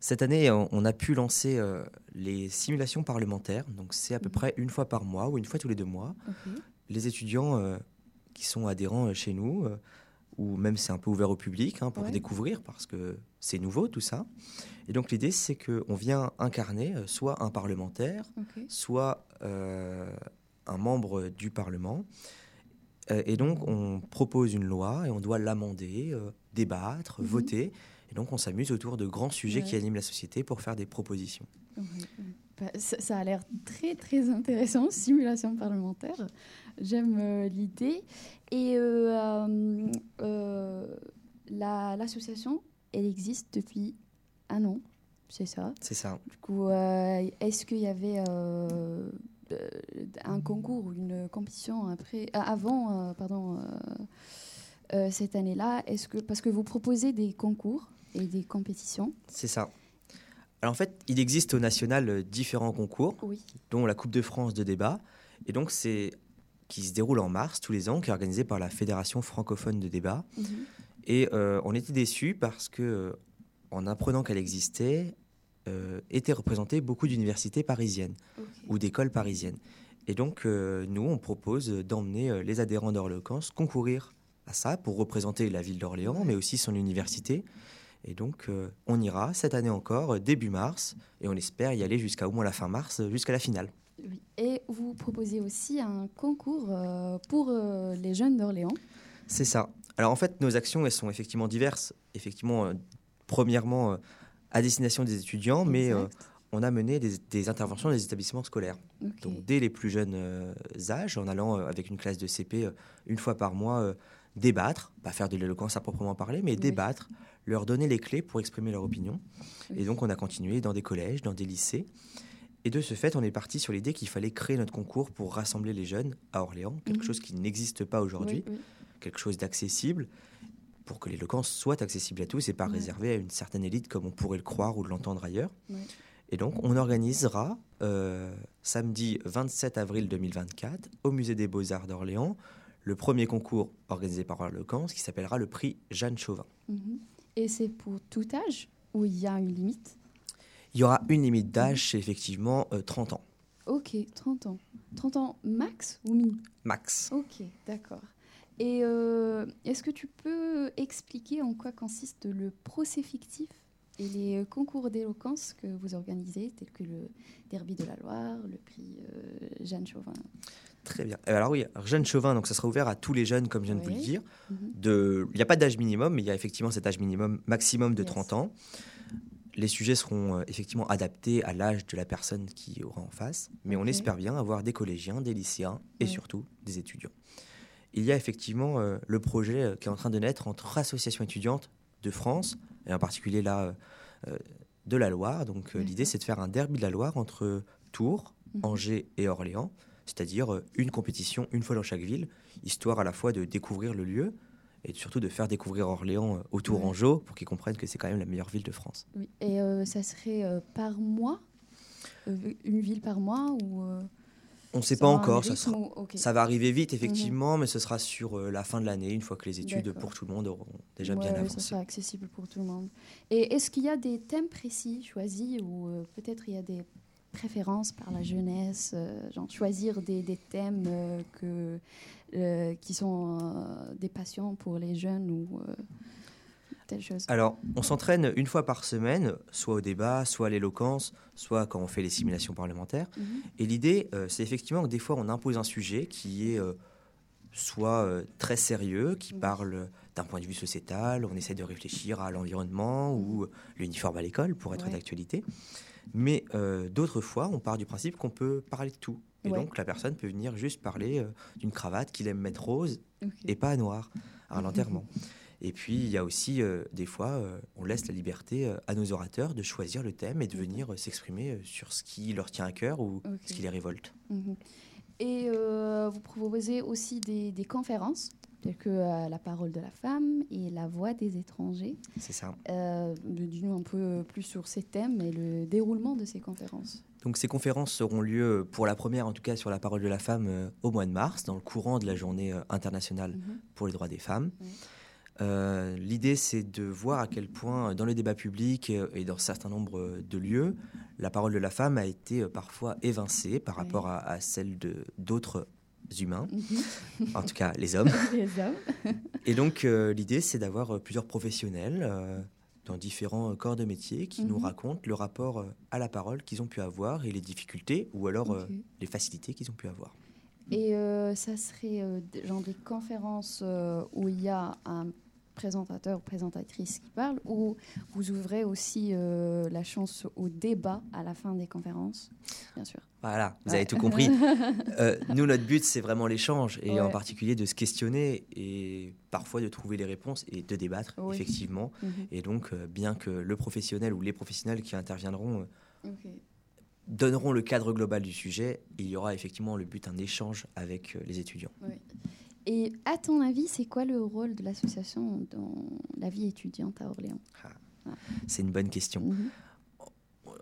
Cette 0.00 0.22
année, 0.22 0.50
on 0.50 0.84
a 0.84 0.92
pu 0.92 1.14
lancer 1.14 1.56
euh, 1.56 1.82
les 2.14 2.50
simulations 2.50 3.02
parlementaires. 3.02 3.64
Donc, 3.70 3.94
c'est 3.94 4.14
à 4.14 4.18
peu 4.20 4.28
Mhm. 4.28 4.32
près 4.32 4.54
une 4.58 4.68
fois 4.70 4.86
par 4.88 5.04
mois 5.04 5.28
ou 5.30 5.38
une 5.38 5.46
fois 5.46 5.58
tous 5.58 5.68
les 5.68 5.74
deux 5.74 5.86
mois. 5.86 6.14
Les 6.90 7.06
étudiants 7.06 7.58
qui 8.34 8.44
sont 8.44 8.66
adhérents 8.66 9.06
euh, 9.06 9.14
chez 9.14 9.32
nous, 9.32 9.64
euh, 9.64 9.76
ou 10.36 10.56
même 10.56 10.76
c'est 10.76 10.92
un 10.92 10.98
peu 10.98 11.10
ouvert 11.10 11.30
au 11.30 11.36
public 11.36 11.78
hein, 11.80 11.90
pour 11.90 12.02
Ouais. 12.04 12.10
découvrir 12.10 12.60
parce 12.60 12.86
que 12.86 13.16
c'est 13.40 13.58
nouveau 13.58 13.88
tout 13.88 14.00
ça. 14.00 14.26
Et 14.88 14.92
donc, 14.92 15.10
l'idée, 15.10 15.30
c'est 15.30 15.54
qu'on 15.56 15.94
vient 15.94 16.32
incarner 16.38 16.94
euh, 16.96 17.06
soit 17.06 17.42
un 17.42 17.50
parlementaire, 17.50 18.24
soit 18.68 19.24
euh, 19.42 20.12
un 20.66 20.76
membre 20.76 21.28
du 21.28 21.50
Parlement. 21.50 22.04
Et 23.10 23.36
donc, 23.36 23.58
on 23.68 24.00
propose 24.00 24.54
une 24.54 24.64
loi 24.64 25.06
et 25.06 25.10
on 25.10 25.20
doit 25.20 25.38
l'amender, 25.38 26.10
euh, 26.14 26.30
débattre, 26.54 27.20
Mhm. 27.20 27.26
voter. 27.26 27.72
Et 28.14 28.16
donc, 28.16 28.32
on 28.32 28.36
s'amuse 28.38 28.70
autour 28.70 28.96
de 28.96 29.06
grands 29.08 29.30
sujets 29.30 29.62
qui 29.64 29.74
animent 29.74 29.96
la 29.96 30.00
société 30.02 30.44
pour 30.44 30.60
faire 30.60 30.76
des 30.76 30.86
propositions. 30.86 31.46
Bah, 32.60 32.66
ça, 32.78 32.96
ça 33.00 33.18
a 33.18 33.24
l'air 33.24 33.40
très 33.64 33.96
très 33.96 34.28
intéressant, 34.30 34.86
simulation 34.90 35.56
parlementaire. 35.56 36.14
J'aime 36.80 37.16
euh, 37.18 37.48
l'idée. 37.48 38.04
Et 38.52 38.74
euh, 38.76 39.88
euh, 40.22 40.86
la- 41.50 41.96
l'association, 41.96 42.62
elle 42.92 43.06
existe 43.06 43.52
depuis 43.52 43.96
un 44.48 44.64
an, 44.64 44.78
c'est 45.28 45.46
ça? 45.46 45.74
C'est 45.80 45.94
ça. 45.94 46.20
Du 46.30 46.36
coup, 46.36 46.68
est-ce 46.70 47.66
qu'il 47.66 47.78
y 47.78 47.88
avait 47.88 48.20
un 50.24 50.40
concours 50.40 50.84
ou 50.86 50.92
une 50.92 51.28
compétition 51.32 51.88
après, 51.88 52.26
avant, 52.32 53.12
pardon, 53.14 53.58
cette 55.10 55.34
année-là? 55.34 55.82
Est-ce 55.88 56.06
que 56.06 56.18
parce 56.18 56.40
que 56.40 56.48
vous 56.50 56.62
proposez 56.62 57.12
des 57.12 57.32
concours 57.32 57.90
et 58.14 58.26
des 58.26 58.44
compétitions 58.44 59.12
C'est 59.28 59.48
ça. 59.48 59.70
Alors, 60.62 60.72
en 60.72 60.76
fait, 60.76 60.98
il 61.08 61.20
existe 61.20 61.52
au 61.54 61.58
national 61.58 62.08
euh, 62.08 62.22
différents 62.22 62.72
concours, 62.72 63.16
Oui. 63.22 63.44
dont 63.70 63.84
la 63.86 63.94
Coupe 63.94 64.10
de 64.10 64.22
France 64.22 64.54
de 64.54 64.62
débat. 64.62 64.98
Et 65.46 65.52
donc, 65.52 65.70
c'est 65.70 66.12
qui 66.68 66.82
se 66.82 66.92
déroule 66.94 67.18
en 67.18 67.28
mars 67.28 67.60
tous 67.60 67.72
les 67.72 67.88
ans, 67.88 68.00
qui 68.00 68.08
est 68.10 68.12
organisé 68.12 68.44
par 68.44 68.58
la 68.58 68.70
Fédération 68.70 69.20
francophone 69.20 69.78
de 69.80 69.88
débat. 69.88 70.24
Mhm. 70.38 70.44
Et 71.06 71.28
euh, 71.34 71.60
on 71.64 71.74
était 71.74 71.92
déçus 71.92 72.34
parce 72.34 72.68
que, 72.70 72.82
euh, 72.82 73.12
en 73.70 73.86
apprenant 73.86 74.22
qu'elle 74.22 74.38
existait, 74.38 75.14
euh, 75.68 76.00
étaient 76.10 76.32
représentées 76.32 76.80
beaucoup 76.80 77.06
d'universités 77.08 77.62
parisiennes 77.62 78.14
ou 78.68 78.78
d'écoles 78.78 79.10
parisiennes. 79.10 79.58
Et 80.06 80.14
donc, 80.14 80.46
euh, 80.46 80.86
nous, 80.88 81.02
on 81.02 81.18
propose 81.18 81.68
d'emmener 81.70 82.42
les 82.42 82.60
adhérents 82.60 82.92
d'Orléans 82.92 83.22
concourir 83.54 84.14
à 84.46 84.52
ça 84.52 84.76
pour 84.76 84.96
représenter 84.96 85.48
la 85.50 85.62
ville 85.62 85.78
d'Orléans, 85.78 86.24
mais 86.24 86.34
aussi 86.34 86.56
son 86.58 86.74
université. 86.74 87.44
Et 88.04 88.14
donc, 88.14 88.46
euh, 88.48 88.68
on 88.86 89.00
ira 89.00 89.32
cette 89.34 89.54
année 89.54 89.70
encore, 89.70 90.14
euh, 90.14 90.18
début 90.20 90.50
mars, 90.50 90.94
et 91.20 91.28
on 91.28 91.32
espère 91.32 91.72
y 91.72 91.82
aller 91.82 91.98
jusqu'à 91.98 92.28
au 92.28 92.32
moins 92.32 92.44
la 92.44 92.52
fin 92.52 92.68
mars, 92.68 93.00
euh, 93.00 93.10
jusqu'à 93.10 93.32
la 93.32 93.38
finale. 93.38 93.72
Oui. 93.98 94.20
Et 94.36 94.60
vous 94.68 94.92
proposez 94.94 95.40
aussi 95.40 95.80
un 95.80 96.08
concours 96.14 96.66
euh, 96.68 97.16
pour 97.28 97.48
euh, 97.48 97.94
les 97.94 98.14
jeunes 98.14 98.36
d'Orléans. 98.36 98.74
C'est 99.26 99.44
ça. 99.46 99.70
Alors 99.96 100.12
en 100.12 100.16
fait, 100.16 100.40
nos 100.40 100.54
actions, 100.56 100.84
elles 100.84 100.92
sont 100.92 101.08
effectivement 101.08 101.48
diverses. 101.48 101.94
Effectivement, 102.14 102.72
premièrement, 103.26 103.96
à 104.50 104.60
destination 104.60 105.04
des 105.04 105.18
étudiants, 105.18 105.64
mais 105.64 105.92
on 106.52 106.62
a 106.62 106.70
mené 106.70 106.98
des, 106.98 107.16
des 107.30 107.48
interventions 107.48 107.88
dans 107.88 107.94
les 107.94 108.04
établissements 108.04 108.42
scolaires. 108.42 108.76
Donc 109.22 109.44
dès 109.44 109.60
les 109.60 109.70
plus 109.70 109.88
jeunes 109.88 110.52
âges, 110.90 111.16
en 111.16 111.26
allant 111.28 111.54
avec 111.54 111.88
une 111.88 111.96
classe 111.96 112.18
de 112.18 112.26
CP 112.26 112.68
une 113.06 113.18
fois 113.18 113.36
par 113.36 113.54
mois 113.54 113.94
débattre, 114.36 114.92
pas 115.02 115.12
faire 115.12 115.28
de 115.28 115.36
l'éloquence 115.36 115.76
à 115.76 115.80
proprement 115.80 116.14
parler, 116.16 116.42
mais 116.42 116.52
Oui. 116.52 116.56
débattre, 116.58 117.08
leur 117.46 117.66
donner 117.66 117.86
les 117.88 117.98
clés 117.98 118.22
pour 118.22 118.40
exprimer 118.40 118.70
leur 118.72 118.82
opinion. 118.82 119.20
Et 119.76 119.84
donc 119.84 120.02
on 120.02 120.10
a 120.10 120.16
continué 120.16 120.60
dans 120.60 120.72
des 120.72 120.82
collèges, 120.82 121.22
dans 121.22 121.34
des 121.34 121.44
lycées. 121.44 121.86
Et 122.64 122.70
de 122.70 122.80
ce 122.80 122.94
fait, 122.94 123.14
on 123.16 123.22
est 123.22 123.30
parti 123.30 123.58
sur 123.58 123.72
l'idée 123.74 123.92
qu'il 123.92 124.08
fallait 124.08 124.30
créer 124.30 124.56
notre 124.56 124.72
concours 124.72 125.10
pour 125.10 125.34
rassembler 125.34 125.72
les 125.74 125.84
jeunes 125.84 126.14
à 126.32 126.42
Orléans, 126.42 126.76
quelque 126.86 127.00
Mhm. 127.00 127.04
chose 127.04 127.20
qui 127.20 127.34
n'existe 127.34 127.84
pas 127.84 128.00
aujourd'hui 128.00 128.42
Oui, 128.46 128.52
oui. 128.54 128.58
quelque 129.00 129.18
chose 129.18 129.36
d'accessible 129.36 130.08
pour 130.86 130.98
que 130.98 131.10
l'éloquence 131.10 131.48
soit 131.50 131.82
accessible 131.82 132.22
à 132.22 132.26
tous 132.26 132.48
et 132.48 132.52
pas 132.54 132.66
réservée 132.66 133.10
à 133.12 133.14
une 133.16 133.30
certaine 133.30 133.64
élite 133.64 133.88
comme 133.88 134.06
on 134.06 134.10
pourrait 134.10 134.38
le 134.38 134.42
croire 134.44 134.76
ou 134.78 134.82
l'entendre 134.84 135.22
ailleurs. 135.24 135.50
Et 136.30 136.36
donc, 136.38 136.54
on 136.62 136.76
organisera 136.76 137.58
euh, 137.82 138.34
samedi 138.62 139.18
27 139.26 139.76
avril 139.78 140.08
2024 140.08 140.88
au 141.02 141.10
Musée 141.10 141.34
des 141.34 141.46
Beaux-Arts 141.48 141.86
d'Orléans 141.86 142.36
le 142.84 142.96
premier 142.96 143.26
concours 143.26 143.70
organisé 143.88 144.24
par 144.24 144.40
Orléans 144.40 144.86
qui 144.86 145.00
s'appellera 145.00 145.36
le 145.38 145.46
prix 145.46 145.76
Jeanne 145.90 146.16
Chauvin. 146.18 146.44
Mhm. 146.68 146.98
Et 147.36 147.48
c'est 147.48 147.68
pour 147.68 148.00
tout 148.10 148.24
âge 148.32 148.68
ou 148.92 149.04
il 149.04 149.18
y 149.18 149.26
a 149.26 149.38
une 149.38 149.52
limite? 149.52 149.96
Il 150.74 150.80
y 150.80 150.84
aura 150.84 151.00
une 151.08 151.22
limite 151.22 151.50
d'âge, 151.50 151.90
c'est 151.90 151.98
effectivement 151.98 152.66
euh, 152.72 152.82
30 152.82 153.12
ans, 153.14 153.24
Ok, 153.66 153.96
30 154.14 154.46
ans. 154.46 154.58
30 154.96 155.16
ans 155.16 155.36
max 155.42 156.00
ou 156.04 156.14
min? 156.14 156.32
Max. 156.64 157.10
Ok, 157.12 157.42
d'accord. 157.66 158.02
Et 158.58 158.80
euh, 158.84 159.46
est-ce 159.64 159.82
que 159.82 159.90
tu 159.90 160.06
peux 160.06 160.70
expliquer 160.76 161.42
en 161.42 161.54
quoi 161.54 161.72
consiste 161.72 162.26
le 162.26 162.50
procès 162.50 163.02
fictif 163.02 163.48
et 163.98 164.08
les 164.08 164.36
euh, 164.42 164.44
concours 164.44 164.90
d'éloquence 164.90 165.54
que 165.54 165.66
vous 165.66 165.94
organisez, 165.94 166.50
tels 166.56 166.70
que 166.70 166.82
le 166.84 167.08
Derby 167.50 167.74
de 167.74 167.84
la 167.84 167.96
Loire, 167.96 168.36
le 168.48 168.56
prix 168.58 168.96
euh, 169.12 169.48
Jeanne 169.60 169.86
Chauvin? 169.86 170.12
Très 170.84 171.04
bien. 171.04 171.16
Alors 171.26 171.50
oui, 171.50 171.64
Jeanne 171.84 172.04
Chauvin, 172.04 172.34
donc 172.34 172.46
ça 172.46 172.54
sera 172.54 172.68
ouvert 172.68 172.88
à 172.88 172.94
tous 172.94 173.12
les 173.14 173.24
jeunes, 173.24 173.48
comme 173.48 173.62
je 173.64 173.72
viens 173.72 173.76
de 173.76 173.80
vous 173.82 173.88
le 173.94 174.00
dire. 174.00 174.20
Mhm. 174.50 174.58
de- 174.74 175.26
Il 175.32 175.36
n'y 175.36 175.42
a 175.42 175.46
pas 175.46 175.56
d'âge 175.56 175.78
minimum, 175.78 176.14
mais 176.14 176.22
il 176.22 176.26
y 176.26 176.30
a 176.30 176.34
effectivement 176.34 176.70
cet 176.70 176.86
âge 176.86 176.98
minimum 176.98 177.40
maximum 177.46 177.94
de 177.94 178.02
Yes. 178.02 178.10
30 178.12 178.32
ans. 178.34 178.52
Les 179.56 179.68
sujets 179.68 179.94
seront 179.94 180.38
euh, 180.38 180.42
effectivement 180.48 180.86
adaptés 180.88 181.42
à 181.44 181.52
l'âge 181.52 181.86
de 181.86 181.96
la 181.96 182.04
personne 182.04 182.46
qui 182.46 182.82
aura 182.82 183.00
en 183.00 183.08
face, 183.10 183.50
mais 183.64 183.76
on 183.76 183.86
espère 183.86 184.16
bien 184.16 184.36
avoir 184.36 184.62
des 184.64 184.72
collégiens, 184.72 185.20
des 185.20 185.32
lycéens 185.32 185.80
et 186.00 186.06
surtout 186.06 186.44
des 186.64 186.78
étudiants. 186.78 187.12
Il 187.94 188.04
y 188.04 188.10
a 188.10 188.16
effectivement 188.16 188.80
euh, 188.80 188.98
le 189.06 189.20
projet 189.20 189.62
euh, 189.62 189.76
qui 189.76 189.86
est 189.86 189.90
en 189.92 189.96
train 189.96 190.10
de 190.10 190.18
naître 190.18 190.48
entre 190.48 190.76
associations 190.76 191.22
étudiantes 191.24 191.70
de 192.02 192.10
France, 192.10 192.58
et 192.86 192.92
en 192.92 192.98
particulier 192.98 193.40
là, 193.42 193.74
euh, 194.26 194.36
de 194.86 194.96
la 194.96 195.08
Loire. 195.08 195.44
Donc 195.46 195.76
euh, 195.76 195.78
l'idée, 195.78 196.04
c'est 196.04 196.18
de 196.18 196.24
faire 196.24 196.40
un 196.40 196.48
derby 196.48 196.76
de 196.76 196.82
la 196.82 196.90
Loire 196.90 197.16
entre 197.16 197.62
Tours, 197.92 198.34
Mhm. 198.54 198.60
Angers 198.64 199.08
et 199.16 199.28
Orléans, 199.28 199.72
c'est-à-dire 200.06 200.52
euh, 200.54 200.64
une 200.74 200.90
compétition 200.90 201.46
une 201.52 201.62
fois 201.62 201.76
dans 201.76 201.82
chaque 201.82 202.00
ville, 202.00 202.28
histoire 202.62 203.00
à 203.00 203.04
la 203.04 203.12
fois 203.12 203.32
de 203.32 203.44
découvrir 203.44 203.94
le 203.94 204.04
lieu 204.04 204.34
et 204.84 204.92
surtout 204.92 205.18
de 205.20 205.28
faire 205.28 205.48
découvrir 205.48 205.88
Orléans 205.88 206.36
euh, 206.36 206.40
aux 206.52 206.60
Tourangeaux 206.60 207.18
pour 207.18 207.34
qu'ils 207.34 207.46
comprennent 207.48 207.76
que 207.76 207.86
c'est 207.86 207.98
quand 207.98 208.08
même 208.08 208.18
la 208.18 208.26
meilleure 208.26 208.50
ville 208.50 208.62
de 208.62 208.72
France. 208.72 209.06
Oui. 209.16 209.28
Et 209.40 209.60
euh, 209.60 209.84
ça 209.84 210.02
serait 210.02 210.44
euh, 210.44 210.60
par 210.74 210.98
mois? 210.98 211.40
Euh, 212.28 212.36
Une 212.64 212.80
ville 212.80 213.00
par 213.00 213.18
mois 213.20 213.50
ou 213.62 213.82
On 214.72 214.78
ne 214.78 214.82
sait 214.82 214.96
pas 214.96 215.06
encore, 215.06 215.44
ça, 215.44 215.56
sera- 215.56 215.76
ou- 215.78 216.06
ça 216.16 216.32
va 216.32 216.42
arriver 216.42 216.72
vite 216.72 216.92
effectivement, 216.92 217.56
mais 217.58 217.66
ce 217.66 217.78
sera 217.78 217.98
sur 217.98 218.38
la 218.38 218.64
fin 218.64 218.80
de 218.80 218.86
l'année, 218.86 219.12
une 219.12 219.20
fois 219.22 219.36
que 219.36 219.44
les 219.46 219.60
études 219.60 219.92
pour 219.92 220.12
tout 220.14 220.26
le 220.26 220.34
monde 220.34 220.46
auront 220.48 220.66
déjà 220.96 221.14
Ouais, 221.14 221.20
bien 221.20 221.34
avancé. 221.34 221.54
Ça 221.60 221.60
sera 221.60 221.80
accessible 221.80 222.28
pour 222.28 222.48
tout 222.48 222.58
le 222.60 222.66
monde. 222.66 222.88
Et 223.30 223.54
est-ce 223.54 223.70
qu'il 223.70 223.84
y 223.84 223.88
a 223.88 223.96
des 223.96 224.18
thèmes 224.20 224.48
précis 224.48 225.02
choisis 225.04 225.60
ou 225.62 225.88
peut-être 226.16 226.44
il 226.48 226.54
y 226.54 226.58
a 226.58 226.62
des 226.62 226.82
préférences 227.34 227.92
par 227.92 228.10
la 228.10 228.22
jeunesse, 228.22 228.92
euh, 228.94 229.30
genre 229.32 229.50
choisir 229.50 230.00
des, 230.00 230.22
des 230.22 230.36
thèmes 230.36 230.84
euh, 230.86 231.20
que, 231.32 231.78
euh, 232.34 232.74
qui 232.80 232.94
sont 232.94 233.38
des 234.00 234.08
passions 234.08 234.54
pour 234.54 234.78
les 234.78 234.94
jeunes 234.94 235.30
ou 235.30 235.60
telle 236.86 237.00
chose 237.02 237.24
Alors, 237.28 237.58
on 237.76 237.82
s'entraîne 237.82 238.32
une 238.36 238.46
fois 238.46 238.64
par 238.64 238.84
semaine, 238.84 239.34
soit 239.50 239.74
au 239.74 239.80
débat, 239.80 240.24
soit 240.24 240.46
à 240.46 240.50
l'éloquence, 240.50 241.12
soit 241.34 241.66
quand 241.66 241.80
on 241.80 241.86
fait 241.86 242.02
les 242.02 242.10
simulations 242.10 242.54
parlementaires. 242.54 243.08
Mhm. 243.16 243.24
Et 243.58 243.66
l'idée, 243.66 244.08
c'est 244.28 244.42
effectivement 244.42 244.82
que 244.82 244.88
des 244.88 244.98
fois, 244.98 245.16
on 245.18 245.28
impose 245.28 245.56
un 245.58 245.62
sujet 245.62 246.06
qui 246.06 246.50
est 246.52 246.60
soit 247.54 248.04
euh, 248.04 248.24
très 248.38 248.56
sérieux, 248.56 249.14
qui 249.14 249.32
Oui. 249.32 249.40
parle 249.40 249.88
d'un 250.16 250.24
point 250.24 250.40
de 250.40 250.46
vue 250.46 250.54
sociétal, 250.54 251.24
on 251.24 251.34
essaie 251.36 251.54
de 251.54 251.62
réfléchir 251.62 252.20
à 252.20 252.30
l'environnement 252.30 253.14
ou 253.16 253.46
l'uniforme 253.76 254.16
à 254.16 254.22
l'école 254.22 254.54
pour 254.54 254.74
être 254.74 254.86
Ouais. 254.86 254.92
d'actualité. 254.92 255.44
Mais 256.12 256.44
euh, 256.54 256.88
d'autres 256.88 257.20
fois, 257.20 257.48
on 257.52 257.58
part 257.58 257.78
du 257.78 257.86
principe 257.86 258.16
qu'on 258.16 258.30
peut 258.30 258.62
parler 258.70 258.90
de 258.90 258.96
tout. 258.96 259.20
Et 259.44 259.50
Ouais. 259.50 259.58
donc, 259.58 259.76
la 259.76 259.84
personne 259.84 260.16
peut 260.16 260.26
venir 260.26 260.56
juste 260.56 260.80
parler 260.80 261.18
euh, 261.18 261.28
d'une 261.56 261.70
cravate 261.70 262.10
qu'il 262.12 262.28
aime 262.28 262.38
mettre 262.38 262.64
rose 262.64 263.00
et 263.46 263.56
pas 263.56 263.76
noire 263.76 264.10
à 264.50 264.60
l'enterrement. 264.60 265.04
Et 265.60 265.72
puis, 265.72 265.94
il 265.94 266.08
y 266.10 266.18
a 266.18 266.24
aussi 266.24 266.60
euh, 266.60 266.84
des 266.92 267.06
fois, 267.06 267.42
on 267.76 267.84
laisse 267.86 268.06
la 268.06 268.12
liberté 268.14 268.70
à 268.86 268.94
nos 268.94 269.12
orateurs 269.12 269.54
de 269.54 269.62
choisir 269.62 270.02
le 270.02 270.12
thème 270.12 270.42
et 270.42 270.46
de 270.46 270.58
venir 270.58 270.92
s'exprimer 270.98 271.58
sur 271.64 271.92
ce 271.94 272.02
qui 272.02 272.34
leur 272.34 272.50
tient 272.50 272.66
à 272.66 272.72
cœur 272.72 273.00
ou 273.00 273.22
ce 273.46 273.54
qui 273.54 273.62
les 273.62 273.70
révolte. 273.70 274.12
Mhm. 274.28 274.56
Et 275.20 275.48
vous 275.50 276.20
proposez 276.20 276.82
aussi 276.82 277.20
des, 277.20 277.50
des 277.52 277.64
conférences, 277.64 278.30
telles 278.64 278.76
que 278.76 278.88
euh, 278.88 279.28
La 279.28 279.38
parole 279.38 279.70
de 279.72 279.80
la 279.80 279.90
femme 279.90 280.42
et 280.50 280.70
La 280.70 280.86
voix 280.88 281.14
des 281.14 281.36
étrangers. 281.36 281.96
C'est 282.18 282.32
ça. 282.32 282.54
Euh, 282.70 283.14
Dis-nous 283.24 283.74
un 283.74 283.82
peu 283.82 284.24
plus 284.26 284.42
sur 284.42 284.66
ces 284.66 284.82
thèmes 284.82 285.20
et 285.20 285.30
le 285.32 285.66
déroulement 285.66 286.16
de 286.16 286.24
ces 286.24 286.40
conférences. 286.40 287.04
Donc, 287.24 287.36
ces 287.36 287.48
conférences 287.48 288.00
auront 288.00 288.20
lieu, 288.20 288.60
euh, 288.60 288.64
pour 288.64 288.86
la 288.86 288.94
première 288.94 289.26
en 289.26 289.32
tout 289.32 289.42
cas, 289.42 289.56
sur 289.56 289.70
la 289.70 289.78
parole 289.78 290.02
de 290.02 290.08
la 290.08 290.18
femme 290.18 290.46
euh, 290.48 290.68
au 290.82 290.90
mois 290.90 291.06
de 291.06 291.10
mars, 291.12 291.44
dans 291.44 291.54
le 291.54 291.60
courant 291.60 291.98
de 291.98 292.06
la 292.06 292.14
journée 292.14 292.52
euh, 292.52 292.60
internationale 292.68 293.32
Mhm. 293.36 293.58
pour 293.74 293.86
les 293.86 293.92
droits 293.92 294.08
des 294.08 294.18
femmes. 294.18 294.50
Euh, 295.40 295.96
L'idée, 295.96 296.36
c'est 296.36 296.62
de 296.62 296.84
voir 296.84 297.18
à 297.20 297.26
quel 297.26 297.48
point, 297.48 297.90
euh, 297.90 297.94
dans 297.94 298.04
le 298.04 298.14
débat 298.14 298.34
public 298.34 298.90
euh, 298.90 299.08
et 299.14 299.24
dans 299.24 299.34
un 299.34 299.38
certain 299.38 299.68
nombre 299.68 299.98
euh, 299.98 300.22
de 300.28 300.38
lieux, 300.38 300.76
la 301.18 301.30
parole 301.30 301.52
de 301.52 301.58
la 301.58 301.70
femme 301.70 301.98
a 301.98 302.06
été 302.06 302.42
euh, 302.42 302.48
parfois 302.48 302.96
évincée 303.02 303.58
par 303.58 303.74
rapport 303.76 304.06
à, 304.06 304.18
à 304.18 304.40
celle 304.40 304.78
d'autres 305.18 305.66
humains, 306.20 306.46
Mhm. 306.52 307.26
en 307.34 307.42
tout 307.42 307.54
cas 307.54 307.72
les 307.78 307.94
hommes. 307.96 308.08
Les 308.32 308.48
hommes. 308.60 308.74
Et 309.46 309.54
donc, 309.54 309.84
euh, 309.84 310.12
l'idée, 310.14 310.40
c'est 310.40 310.58
d'avoir 310.58 310.94
euh, 310.96 310.98
plusieurs 310.98 311.26
professionnels 311.26 312.00
euh, 312.02 312.40
dans 312.86 312.96
différents 312.96 313.54
corps 313.56 313.76
de 313.76 313.84
métier 313.84 314.26
qui 314.26 314.44
nous 314.44 314.56
Mhm. 314.56 314.64
racontent 314.64 315.00
le 315.04 315.14
rapport 315.14 315.66
à 315.90 315.98
la 315.98 316.08
parole 316.08 316.42
qu'ils 316.42 316.62
ont 316.62 316.66
pu 316.66 316.80
avoir 316.80 317.24
et 317.26 317.32
les 317.32 317.40
difficultés 317.40 318.08
ou 318.12 318.26
alors 318.28 318.52
euh, 318.52 318.66
les 319.00 319.06
facilités 319.06 319.54
qu'ils 319.54 319.70
ont 319.70 319.74
pu 319.74 319.88
avoir. 319.88 320.14
Et 320.70 320.92
ça 321.34 321.56
serait 321.58 322.02
genre 322.44 322.62
des 322.62 322.72
conférences 322.74 323.62
où 324.12 324.28
il 324.28 324.40
y 324.40 324.48
a 324.48 324.76
un 324.86 325.08
présentateur 325.54 326.18
ou 326.18 326.20
présentatrice 326.20 326.98
qui 326.98 327.10
parle, 327.10 327.40
ou 327.44 327.76
vous 328.12 328.30
ouvrez 328.30 328.64
aussi 328.64 329.10
euh, 329.12 329.68
la 329.70 329.82
chance 329.82 330.26
au 330.36 330.48
débat 330.48 331.02
à 331.12 331.22
la 331.22 331.34
fin 331.34 331.54
des 331.54 331.66
conférences, 331.66 332.30
bien 332.74 332.84
sûr. 332.84 333.00
Voilà, 333.22 333.56
vous 333.64 333.70
Ouais. 333.72 333.78
avez 333.78 333.86
tout 333.86 333.96
compris. 333.96 334.28
Euh, 334.98 335.18
nous, 335.34 335.46
notre 335.46 335.64
but, 335.64 335.82
c'est 335.84 336.00
vraiment 336.00 336.26
l'échange, 336.26 336.78
et 336.82 337.00
en 337.00 337.08
particulier 337.10 337.54
de 337.56 337.64
se 337.66 337.74
questionner 337.74 338.44
et 338.54 339.12
parfois 339.30 339.60
de 339.60 339.68
trouver 339.68 339.96
les 339.96 340.04
réponses 340.04 340.44
et 340.48 340.62
de 340.62 340.76
débattre, 340.76 341.14
Oui. 341.18 341.34
effectivement. 341.34 341.90
Mhm. 342.02 342.10
Et 342.30 342.42
donc, 342.42 342.72
euh, 342.72 342.86
bien 342.86 343.14
que 343.14 343.30
le 343.30 343.56
professionnel 343.56 344.12
ou 344.12 344.20
les 344.20 344.32
professionnels 344.32 344.82
qui 344.82 344.94
interviendront 344.94 345.66
donneront 347.08 347.52
le 347.52 347.60
cadre 347.62 347.92
global 347.92 348.22
du 348.22 348.32
sujet, 348.32 348.80
il 348.98 349.08
y 349.08 349.16
aura 349.16 349.34
effectivement 349.34 349.76
le 349.76 349.84
but 349.84 350.04
d'un 350.04 350.16
échange 350.16 350.66
avec 350.76 351.18
les 351.26 351.38
étudiants. 351.38 351.70
Et 352.66 352.92
à 353.04 353.18
ton 353.18 353.40
avis, 353.40 353.68
c'est 353.68 353.84
quoi 353.84 354.04
le 354.04 354.22
rôle 354.22 354.54
de 354.54 354.62
l'association 354.62 355.46
dans 355.50 355.74
la 356.16 356.30
vie 356.30 356.46
étudiante 356.46 357.00
à 357.02 357.08
Orléans? 357.10 357.38
C'est 358.46 358.62
une 358.62 358.72
bonne 358.72 358.88
question. 358.90 359.20
Mhm. 359.22 359.50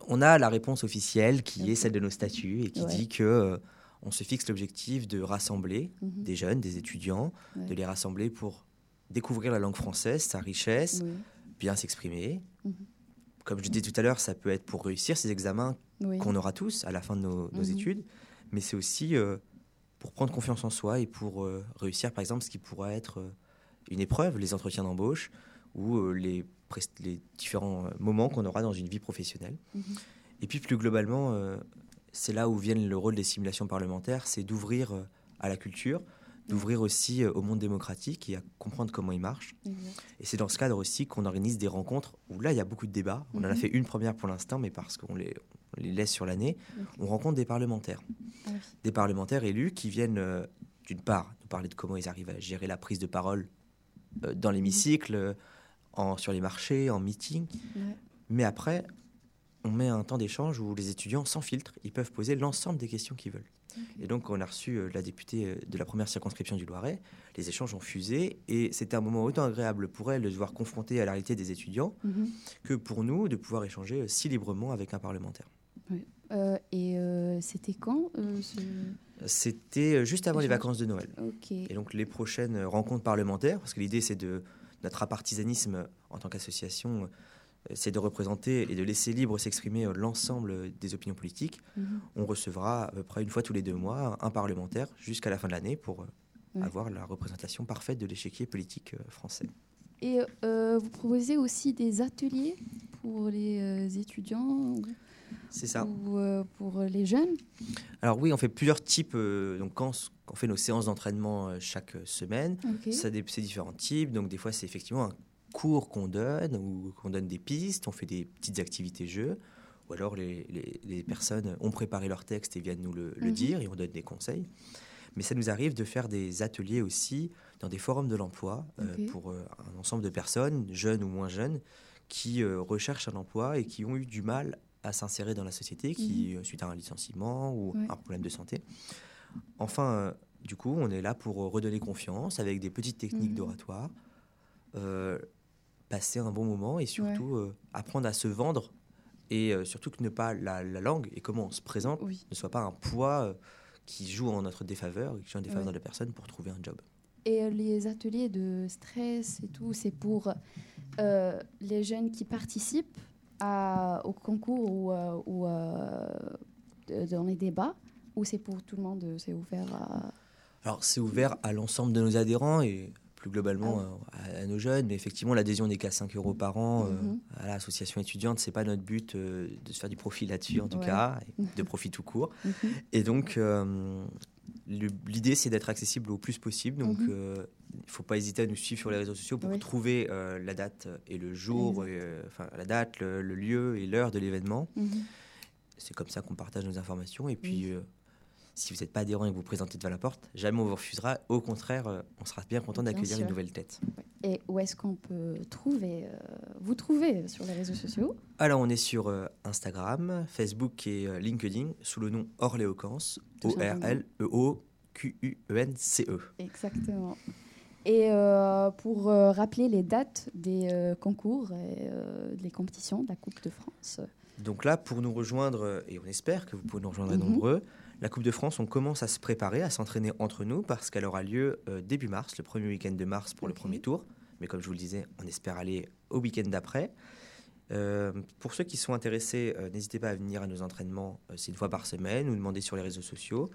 On 0.08 0.20
a 0.20 0.38
la 0.38 0.48
réponse 0.48 0.84
officielle 0.84 1.42
qui 1.42 1.70
est 1.70 1.74
celle 1.74 1.92
de 1.92 2.00
nos 2.00 2.10
statuts 2.10 2.62
et 2.62 2.70
qui 2.70 2.82
Ouais. 2.82 2.96
dit 2.96 3.08
que 3.08 3.22
euh, 3.22 3.56
on 4.02 4.10
se 4.10 4.24
fixe 4.24 4.48
l'objectif 4.48 5.06
de 5.06 5.20
rassembler 5.20 5.92
Mhm. 6.02 6.22
des 6.24 6.34
jeunes, 6.36 6.60
des 6.60 6.76
étudiants, 6.76 7.32
Ouais. 7.56 7.66
de 7.66 7.74
les 7.74 7.84
rassembler 7.84 8.30
pour 8.30 8.64
découvrir 9.10 9.52
la 9.52 9.58
langue 9.60 9.76
française, 9.76 10.22
sa 10.22 10.40
richesse, 10.40 11.02
Oui. 11.04 11.12
bien 11.60 11.76
s'exprimer. 11.76 12.42
Mhm. 12.64 12.74
Comme 13.44 13.62
je 13.62 13.68
disais 13.68 13.82
tout 13.82 13.98
à 13.98 14.02
l'heure, 14.02 14.18
ça 14.20 14.34
peut 14.34 14.50
être 14.50 14.64
pour 14.64 14.84
réussir 14.84 15.16
ces 15.16 15.30
examens 15.30 15.76
Oui. 16.00 16.18
qu'on 16.18 16.34
aura 16.34 16.52
tous 16.52 16.84
à 16.84 16.90
la 16.92 17.00
fin 17.00 17.14
de 17.16 17.20
nos, 17.22 17.50
nos 17.52 17.62
études, 17.62 18.04
mais 18.50 18.60
c'est 18.60 18.76
aussi 18.76 19.14
euh, 19.16 19.36
pour 20.02 20.10
prendre 20.10 20.32
confiance 20.32 20.64
en 20.64 20.70
soi 20.70 20.98
et 20.98 21.06
pour 21.06 21.44
euh, 21.44 21.64
réussir, 21.76 22.10
par 22.12 22.22
exemple, 22.22 22.42
ce 22.42 22.50
qui 22.50 22.58
pourrait 22.58 22.96
être 22.96 23.20
euh, 23.20 23.30
une 23.88 24.00
épreuve, 24.00 24.36
les 24.36 24.52
entretiens 24.52 24.82
d'embauche 24.82 25.30
ou 25.76 25.96
euh, 25.96 26.10
les, 26.12 26.44
les 26.98 27.20
différents 27.38 27.88
moments 28.00 28.28
qu'on 28.28 28.44
aura 28.44 28.62
dans 28.62 28.72
une 28.72 28.88
vie 28.88 28.98
professionnelle. 28.98 29.56
Mhm. 29.76 29.82
Et 30.40 30.48
puis 30.48 30.58
plus 30.58 30.76
globalement, 30.76 31.38
c'est 32.10 32.32
là 32.32 32.48
où 32.48 32.56
vient 32.58 32.74
le 32.74 32.96
rôle 32.96 33.14
des 33.14 33.22
simulations 33.22 33.68
parlementaires, 33.68 34.26
c'est 34.26 34.42
d'ouvrir 34.42 34.92
à 35.38 35.48
la 35.48 35.56
culture, 35.56 36.02
d'ouvrir 36.48 36.80
aussi 36.80 37.24
au 37.24 37.42
monde 37.42 37.60
démocratique 37.60 38.28
et 38.28 38.34
à 38.34 38.42
comprendre 38.58 38.90
comment 38.90 39.12
il 39.12 39.20
marche. 39.20 39.54
Et 40.18 40.26
c'est 40.26 40.36
dans 40.36 40.48
ce 40.48 40.58
cadre 40.58 40.76
aussi 40.76 41.06
qu'on 41.06 41.26
organise 41.26 41.58
des 41.58 41.68
rencontres 41.68 42.16
où 42.28 42.40
là, 42.40 42.50
il 42.50 42.56
y 42.56 42.60
a 42.60 42.64
beaucoup 42.64 42.88
de 42.88 42.92
débats. 42.92 43.24
On 43.34 43.38
en 43.38 43.44
a 43.44 43.50
Mhm. 43.50 43.56
fait 43.56 43.68
une 43.68 43.84
première 43.84 44.16
pour 44.16 44.26
l'instant, 44.28 44.58
mais 44.58 44.70
parce 44.70 44.96
qu'on 44.96 45.14
les, 45.14 45.32
on 45.76 45.80
les 45.82 45.92
laisse 45.92 46.11
sur 46.11 46.26
l'année, 46.26 46.56
on 46.98 47.06
rencontre 47.06 47.37
des 47.37 47.44
parlementaires. 47.44 48.00
Ah 48.46 48.50
oui. 48.52 48.58
Des 48.85 48.92
parlementaires 48.92 49.44
élus 49.44 49.72
qui 49.72 49.88
viennent, 49.90 50.18
euh, 50.18 50.46
d'une 50.87 51.00
part, 51.00 51.35
nous 51.40 51.46
parler 51.48 51.68
de 51.68 51.74
comment 51.74 51.96
ils 51.96 52.08
arrivent 52.08 52.30
à 52.30 52.38
gérer 52.40 52.66
la 52.66 52.76
prise 52.76 52.98
de 52.98 53.06
parole 53.06 53.48
euh, 54.24 54.35
dans 54.35 54.50
l'hémicycle, 54.50 55.14
euh, 55.14 55.35
en, 55.94 56.16
sur 56.16 56.32
les 56.32 56.40
marchés, 56.40 56.90
en 56.90 57.00
meeting. 57.00 57.46
Ouais. 57.76 57.96
Mais 58.30 58.44
après, 58.44 58.85
on 59.64 59.70
met 59.70 59.88
un 59.88 60.02
temps 60.04 60.18
d'échange 60.18 60.58
où 60.58 60.74
les 60.74 60.88
étudiants, 60.90 61.24
sans 61.24 61.40
filtre, 61.40 61.72
ils 61.85 61.92
peuvent 61.92 62.11
poser 62.12 62.35
l'ensemble 62.35 62.78
des 62.78 62.88
questions 62.88 63.14
qu'ils 63.14 63.32
veulent. 63.32 63.50
Et 64.00 64.06
donc, 64.06 64.28
on 64.28 64.38
a 64.42 64.44
reçu 64.44 64.72
euh, 64.76 64.90
la 64.92 65.00
députée 65.00 65.46
euh, 65.46 65.54
de 65.66 65.78
la 65.78 65.87
première 65.87 66.06
circonscription 66.08 66.56
du 66.56 66.66
Loiret. 66.66 67.00
Les 67.38 67.48
échanges 67.48 67.72
ont 67.74 67.80
fusé 67.80 68.38
et 68.46 68.70
c'était 68.72 68.96
un 68.96 69.00
moment 69.00 69.24
autant 69.24 69.44
agréable 69.44 69.88
pour 69.88 70.12
elle 70.12 70.20
de 70.20 70.28
se 70.28 70.37
voir 70.37 70.52
confrontée 70.52 71.00
à 71.00 71.06
la 71.06 71.12
réalité 71.12 71.35
des 71.37 71.50
étudiants 71.52 71.94
Mhm. 72.04 72.28
que 72.64 72.74
pour 72.74 73.02
nous 73.02 73.28
de 73.28 73.37
pouvoir 73.37 73.64
échanger 73.64 74.02
euh, 74.02 74.08
si 74.08 74.28
librement 74.28 74.72
avec 74.72 74.92
un 74.92 74.98
parlementaire. 74.98 75.48
Euh, 76.30 76.56
et 76.72 76.96
euh, 76.98 77.40
c'était 77.42 77.74
quand 77.74 78.10
euh, 78.18 78.40
ce- 78.40 78.58
C'était 79.26 80.04
juste 80.06 80.26
avant 80.28 80.40
les 80.40 80.48
vacances 80.48 80.78
de 80.78 80.86
Noël. 80.86 81.08
Et 81.50 81.74
donc, 81.74 81.92
les 81.92 82.06
prochaines 82.06 82.64
rencontres 82.64 83.02
parlementaires, 83.04 83.58
parce 83.58 83.74
que 83.74 83.80
l'idée, 83.80 84.00
c'est 84.00 84.16
de 84.16 84.42
notre 84.82 85.02
apartisanisme 85.02 85.86
en 86.10 86.18
tant 86.18 86.28
qu'association, 86.28 87.08
c'est 87.74 87.90
de 87.92 87.98
représenter 87.98 88.62
et 88.72 88.74
de 88.74 88.82
laisser 88.82 89.12
libre 89.12 89.38
s'exprimer 89.38 89.86
l'ensemble 89.94 90.72
des 90.80 90.94
opinions 90.94 91.14
politiques. 91.14 91.60
Mhm. 91.76 92.00
On 92.16 92.24
recevra 92.26 92.84
à 92.86 92.92
peu 92.92 93.02
près 93.04 93.22
une 93.22 93.28
fois 93.28 93.42
tous 93.42 93.52
les 93.52 93.62
deux 93.62 93.74
mois 93.74 94.16
un 94.20 94.30
parlementaire 94.30 94.88
jusqu'à 94.98 95.30
la 95.30 95.38
fin 95.38 95.48
de 95.48 95.52
l'année 95.52 95.76
pour 95.76 96.06
Ouais. 96.54 96.62
avoir 96.64 96.90
la 96.90 97.04
représentation 97.06 97.64
parfaite 97.64 97.96
de 97.98 98.04
l'échiquier 98.06 98.44
politique 98.44 98.94
français. 99.08 99.48
Et 100.02 100.18
vous 100.42 100.90
proposez 100.90 101.36
aussi 101.38 101.72
des 101.72 102.00
ateliers 102.02 102.56
pour 103.00 103.28
les 103.30 103.98
étudiants 103.98 104.74
C'est 105.52 105.66
ça. 105.66 105.84
ou, 105.86 106.18
euh, 106.18 106.42
pour 106.56 106.80
les 106.80 107.06
jeunes 107.06 107.36
Alors 108.00 108.18
oui, 108.18 108.32
on 108.32 108.36
fait 108.36 108.48
plusieurs 108.48 108.82
types. 108.82 109.14
euh, 109.14 109.58
donc 109.58 109.74
quand 109.74 109.92
on 110.28 110.34
fait 110.34 110.46
nos 110.48 110.56
séances 110.56 110.86
d'entraînement 110.86 111.48
euh, 111.50 111.56
chaque 111.60 111.94
semaine, 112.04 112.56
Ok. 112.64 112.92
ça 112.92 113.10
c'est 113.26 113.40
différents 113.40 113.72
types. 113.72 114.12
Donc 114.12 114.28
des 114.28 114.38
fois, 114.38 114.50
c'est 114.52 114.66
effectivement 114.66 115.04
un 115.04 115.12
cours 115.52 115.88
qu'on 115.90 116.08
donne 116.08 116.56
ou 116.56 116.92
qu'on 116.96 117.10
donne 117.10 117.28
des 117.28 117.38
pistes. 117.38 117.86
On 117.86 117.92
fait 117.92 118.06
des 118.06 118.24
petites 118.24 118.58
activités 118.58 119.06
jeux. 119.06 119.38
Ou 119.90 119.92
alors 119.92 120.16
les, 120.16 120.46
les- 120.48 120.80
les 120.84 121.02
personnes 121.02 121.56
ont 121.60 121.70
préparé 121.70 122.08
leur 122.08 122.24
texte 122.24 122.56
et 122.56 122.60
viennent 122.60 122.80
nous 122.80 122.92
le, 122.92 123.12
le 123.16 123.26
Mhm. 123.28 123.32
dire 123.34 123.60
et 123.60 123.68
on 123.68 123.74
donne 123.76 123.90
des 123.90 124.02
conseils. 124.02 124.48
Mais 125.16 125.22
ça 125.22 125.34
nous 125.34 125.50
arrive 125.50 125.74
de 125.74 125.84
faire 125.84 126.08
des 126.08 126.42
ateliers 126.42 126.80
aussi 126.80 127.30
dans 127.60 127.68
des 127.68 127.76
forums 127.76 128.08
de 128.08 128.16
l'emploi 128.16 128.66
pour 129.10 129.32
un 129.34 129.78
ensemble 129.78 130.02
de 130.02 130.08
personnes, 130.08 130.66
jeunes 130.72 131.04
ou 131.04 131.08
moins 131.08 131.28
jeunes, 131.28 131.60
qui 132.08 132.42
recherchent 132.42 133.08
un 133.08 133.16
emploi 133.16 133.58
et 133.58 133.66
qui 133.66 133.84
ont 133.84 133.96
eu 133.96 134.06
du 134.06 134.22
mal 134.22 134.56
à 134.82 134.92
s'insérer 134.92 135.34
dans 135.34 135.44
la 135.44 135.52
société, 135.52 135.94
qui, 135.94 136.34
euh, 136.36 136.42
suite 136.42 136.62
à 136.62 136.66
un 136.66 136.74
licenciement 136.74 137.54
ou 137.54 137.72
Ouais. 137.76 137.86
un 137.88 137.96
problème 137.96 138.22
de 138.22 138.28
santé. 138.28 138.62
Enfin, 139.58 139.92
euh, 139.92 140.12
du 140.44 140.56
coup, 140.56 140.74
on 140.76 140.90
est 140.90 141.02
là 141.02 141.14
pour 141.14 141.42
euh, 141.42 141.48
redonner 141.48 141.78
confiance 141.78 142.40
avec 142.40 142.58
des 142.60 142.70
petites 142.70 142.98
techniques 142.98 143.30
Mhm. 143.30 143.36
d'oratoire, 143.36 143.90
euh, 144.74 145.18
passer 145.88 146.18
un 146.18 146.32
bon 146.32 146.44
moment 146.44 146.78
et 146.78 146.86
surtout 146.86 147.36
euh, 147.36 147.54
apprendre 147.72 148.06
à 148.08 148.12
se 148.12 148.26
vendre 148.28 148.72
et 149.30 149.52
euh, 149.54 149.64
surtout 149.64 149.90
que 149.90 150.02
ne 150.02 150.08
pas 150.08 150.34
la, 150.34 150.62
la 150.64 150.80
langue 150.80 151.08
et 151.14 151.20
comment 151.20 151.46
on 151.46 151.50
se 151.50 151.62
présente 151.62 152.00
Oui. 152.02 152.26
ne 152.30 152.34
soit 152.34 152.50
pas 152.50 152.60
un 152.62 152.72
poids 152.72 153.36
qui 153.86 154.10
joue 154.10 154.30
en 154.30 154.42
notre 154.42 154.64
défaveur 154.64 155.18
qui 155.22 155.30
joue 155.30 155.38
en 155.38 155.42
défaveur 155.42 155.66
Ouais. 155.66 155.72
de 155.72 155.76
la 155.78 155.80
personne 155.82 156.12
pour 156.12 156.26
trouver 156.26 156.50
un 156.50 156.58
job. 156.62 156.80
Et 157.24 157.48
les 157.50 157.86
ateliers 157.86 158.28
de 158.28 158.66
stress 158.68 159.40
et 159.44 159.48
tout, 159.48 159.72
c'est 159.72 159.90
pour 159.92 160.32
les 161.60 161.84
jeunes 161.84 162.10
qui 162.10 162.24
participent 162.24 162.98
à- 163.42 164.00
au 164.05 164.12
concours 164.12 164.70
ou, 164.70 164.92
euh, 164.92 165.20
ou, 165.26 165.46
euh, 165.46 166.09
dans 167.11 167.24
les 167.24 167.35
débats 167.37 167.74
ou 168.16 168.24
c'est 168.24 168.38
pour 168.38 168.62
tout 168.62 168.76
le 168.76 168.83
monde, 168.83 169.16
c'est 169.18 169.33
ouvert 169.33 169.66
à... 169.74 170.12
Alors, 170.64 170.85
c'est 170.85 171.00
ouvert 171.00 171.37
à 171.42 171.52
l'ensemble 171.52 171.92
de 171.92 172.00
nos 172.00 172.16
adhérents 172.16 172.61
et 172.62 172.92
plus 173.16 173.31
globalement 173.31 173.81
Ah 174.12 174.18
euh, 174.28 174.38
à, 174.40 174.42
à 174.42 174.46
nos 174.46 174.59
jeunes, 174.59 174.87
mais 174.87 174.94
effectivement, 174.94 175.35
l'adhésion 175.35 175.66
n'est 175.66 175.76
qu'à 175.76 175.90
5 175.90 176.14
euros 176.16 176.35
par 176.35 176.57
an 176.57 176.87
euh, 176.87 176.90
Mhm. 177.02 177.18
à 177.37 177.46
l'association 177.46 178.00
étudiante. 178.00 178.38
C'est 178.38 178.52
pas 178.52 178.64
notre 178.64 178.83
but 178.83 179.16
de 179.16 179.48
se 179.72 179.78
faire 179.81 179.88
du 179.90 179.96
profit 179.96 180.26
là-dessus, 180.26 180.61
en 180.61 180.68
tout 180.68 180.78
Ouais. 180.78 180.87
cas, 180.87 181.18
de 181.57 181.62
profit 181.62 181.90
tout 181.90 182.02
court. 182.02 182.31
Mhm. 182.44 182.52
Et 182.92 183.02
donc, 183.02 183.38
l'idée, 184.66 185.35
c'est 185.35 185.50
d'être 185.50 185.68
accessible 185.68 186.11
au 186.11 186.18
plus 186.18 186.38
possible. 186.38 186.78
Donc, 186.78 187.00
Mhm. 187.00 187.46
Il 187.74 187.78
ne 187.87 187.90
faut 187.90 188.02
pas 188.02 188.16
hésiter 188.16 188.42
à 188.42 188.46
nous 188.46 188.56
suivre 188.56 188.80
sur 188.80 188.90
les 188.90 188.98
réseaux 188.98 189.14
sociaux 189.14 189.38
pour 189.38 189.50
Oui. 189.50 189.58
trouver 189.58 190.06
euh, 190.11 190.38
la 190.38 190.54
date 190.54 190.88
et 191.06 191.18
le 191.18 191.35
jour, 191.35 191.85
et, 191.87 191.98
euh, 192.00 192.22
enfin, 192.26 192.48
la 192.56 192.64
date, 192.64 193.00
le, 193.00 193.22
le 193.22 193.35
lieu 193.35 193.78
et 193.78 193.87
l'heure 193.87 194.11
de 194.11 194.18
l'événement. 194.18 194.68
Mhm. 194.76 194.90
C'est 195.78 195.94
comme 195.94 196.08
ça 196.08 196.20
qu'on 196.22 196.35
partage 196.35 196.64
nos 196.64 196.78
informations. 196.78 197.28
Et 197.28 197.37
puis, 197.37 197.66
Oui. 197.66 197.70
euh, 197.72 197.80
si 198.54 198.72
vous 198.74 198.80
n'êtes 198.80 198.92
pas 198.92 199.00
adhérent 199.00 199.24
et 199.24 199.30
que 199.30 199.35
vous 199.35 199.42
présentez 199.42 199.78
devant 199.78 199.88
la 199.88 199.96
porte, 199.98 200.28
jamais 200.35 200.61
on 200.61 200.64
vous 200.66 200.74
refusera. 200.74 201.18
Au 201.30 201.40
contraire, 201.40 201.87
euh, 201.88 202.02
on 202.20 202.24
sera 202.26 202.42
bien 202.48 202.61
content 202.61 202.82
d'accueillir 202.82 203.18
une 203.20 203.26
nouvelle 203.26 203.50
tête. 203.50 203.80
Et 204.22 204.40
où 204.46 204.58
est-ce 204.61 204.76
qu'on 204.76 204.94
peut 204.94 205.38
trouver, 205.50 206.04
vous 206.61 206.74
trouver 206.76 207.26
sur 207.26 207.44
les 207.46 207.54
réseaux 207.54 207.74
sociaux? 207.74 208.14
Alors, 208.38 208.61
on 208.61 208.68
est 208.68 208.76
sur 208.76 209.12
Instagram, 209.44 210.26
Facebook 210.28 210.87
et 210.87 211.08
LinkedIn 211.18 211.72
sous 211.80 211.98
le 211.98 212.11
nom 212.11 212.28
Orléocance, 212.38 213.18
Tout 213.40 213.50
simplement. 213.50 213.80
O-R-L-E-O-Q-U-E-N-C-E. 214.92 216.18
Exactement. 216.38 217.16
Et 217.84 218.10
euh, 218.10 218.70
pour 218.70 219.10
euh, 219.10 219.32
rappeler 219.32 219.68
les 219.68 219.82
dates 219.82 220.28
des 220.34 220.68
euh, 220.70 220.94
concours 220.94 221.50
et 221.52 221.88
des 222.40 222.50
compétitions 222.50 223.02
de 223.02 223.08
la 223.08 223.16
Coupe 223.16 223.42
de 223.42 223.50
France. 223.50 224.00
Donc 224.38 224.64
là, 224.64 224.76
pour 224.76 225.02
nous 225.02 225.12
rejoindre, 225.12 225.82
et 225.88 225.98
on 225.98 226.06
espère 226.06 226.46
que 226.46 226.56
vous 226.56 226.62
pouvez 226.62 226.82
nous 226.82 226.90
rejoindre 226.90 227.12
Mhm. 227.12 227.20
nombreux, 227.20 227.62
la 228.00 228.08
Coupe 228.08 228.22
de 228.22 228.30
France, 228.30 228.58
on 228.58 228.66
commence 228.66 229.02
à 229.02 229.08
se 229.08 229.20
préparer, 229.20 229.62
à 229.62 229.70
s'entraîner 229.70 230.10
entre 230.18 230.44
nous, 230.44 230.62
parce 230.62 230.90
qu'elle 230.90 231.04
aura 231.04 231.22
lieu 231.22 231.60
début 231.84 232.08
mars, 232.08 232.36
le 232.38 232.42
premier 232.42 232.66
week-end 232.66 232.92
de 232.92 233.04
mars 233.04 233.34
pour 233.34 233.46
le 233.46 233.54
premier 233.54 233.78
tour. 233.78 234.04
Mais 234.40 234.48
comme 234.48 234.60
je 234.60 234.66
vous 234.66 234.72
le 234.72 234.78
disais, 234.78 235.06
on 235.22 235.26
espère 235.26 235.56
aller 235.56 235.88
au 236.10 236.18
week-end 236.18 236.48
d'après. 236.48 236.90
Pour 238.40 238.54
ceux 238.54 238.64
qui 238.64 238.76
sont 238.76 238.92
intéressés, 238.92 239.54
n'hésitez 239.72 240.00
pas 240.00 240.10
à 240.10 240.16
venir 240.16 240.42
à 240.42 240.48
nos 240.48 240.62
entraînements, 240.62 241.20
c'est 241.36 241.52
une 241.52 241.56
fois 241.56 241.68
par 241.68 241.86
semaine, 241.86 242.28
ou 242.28 242.34
demander 242.34 242.60
sur 242.60 242.74
les 242.74 242.82
réseaux 242.82 243.02
sociaux. 243.02 243.50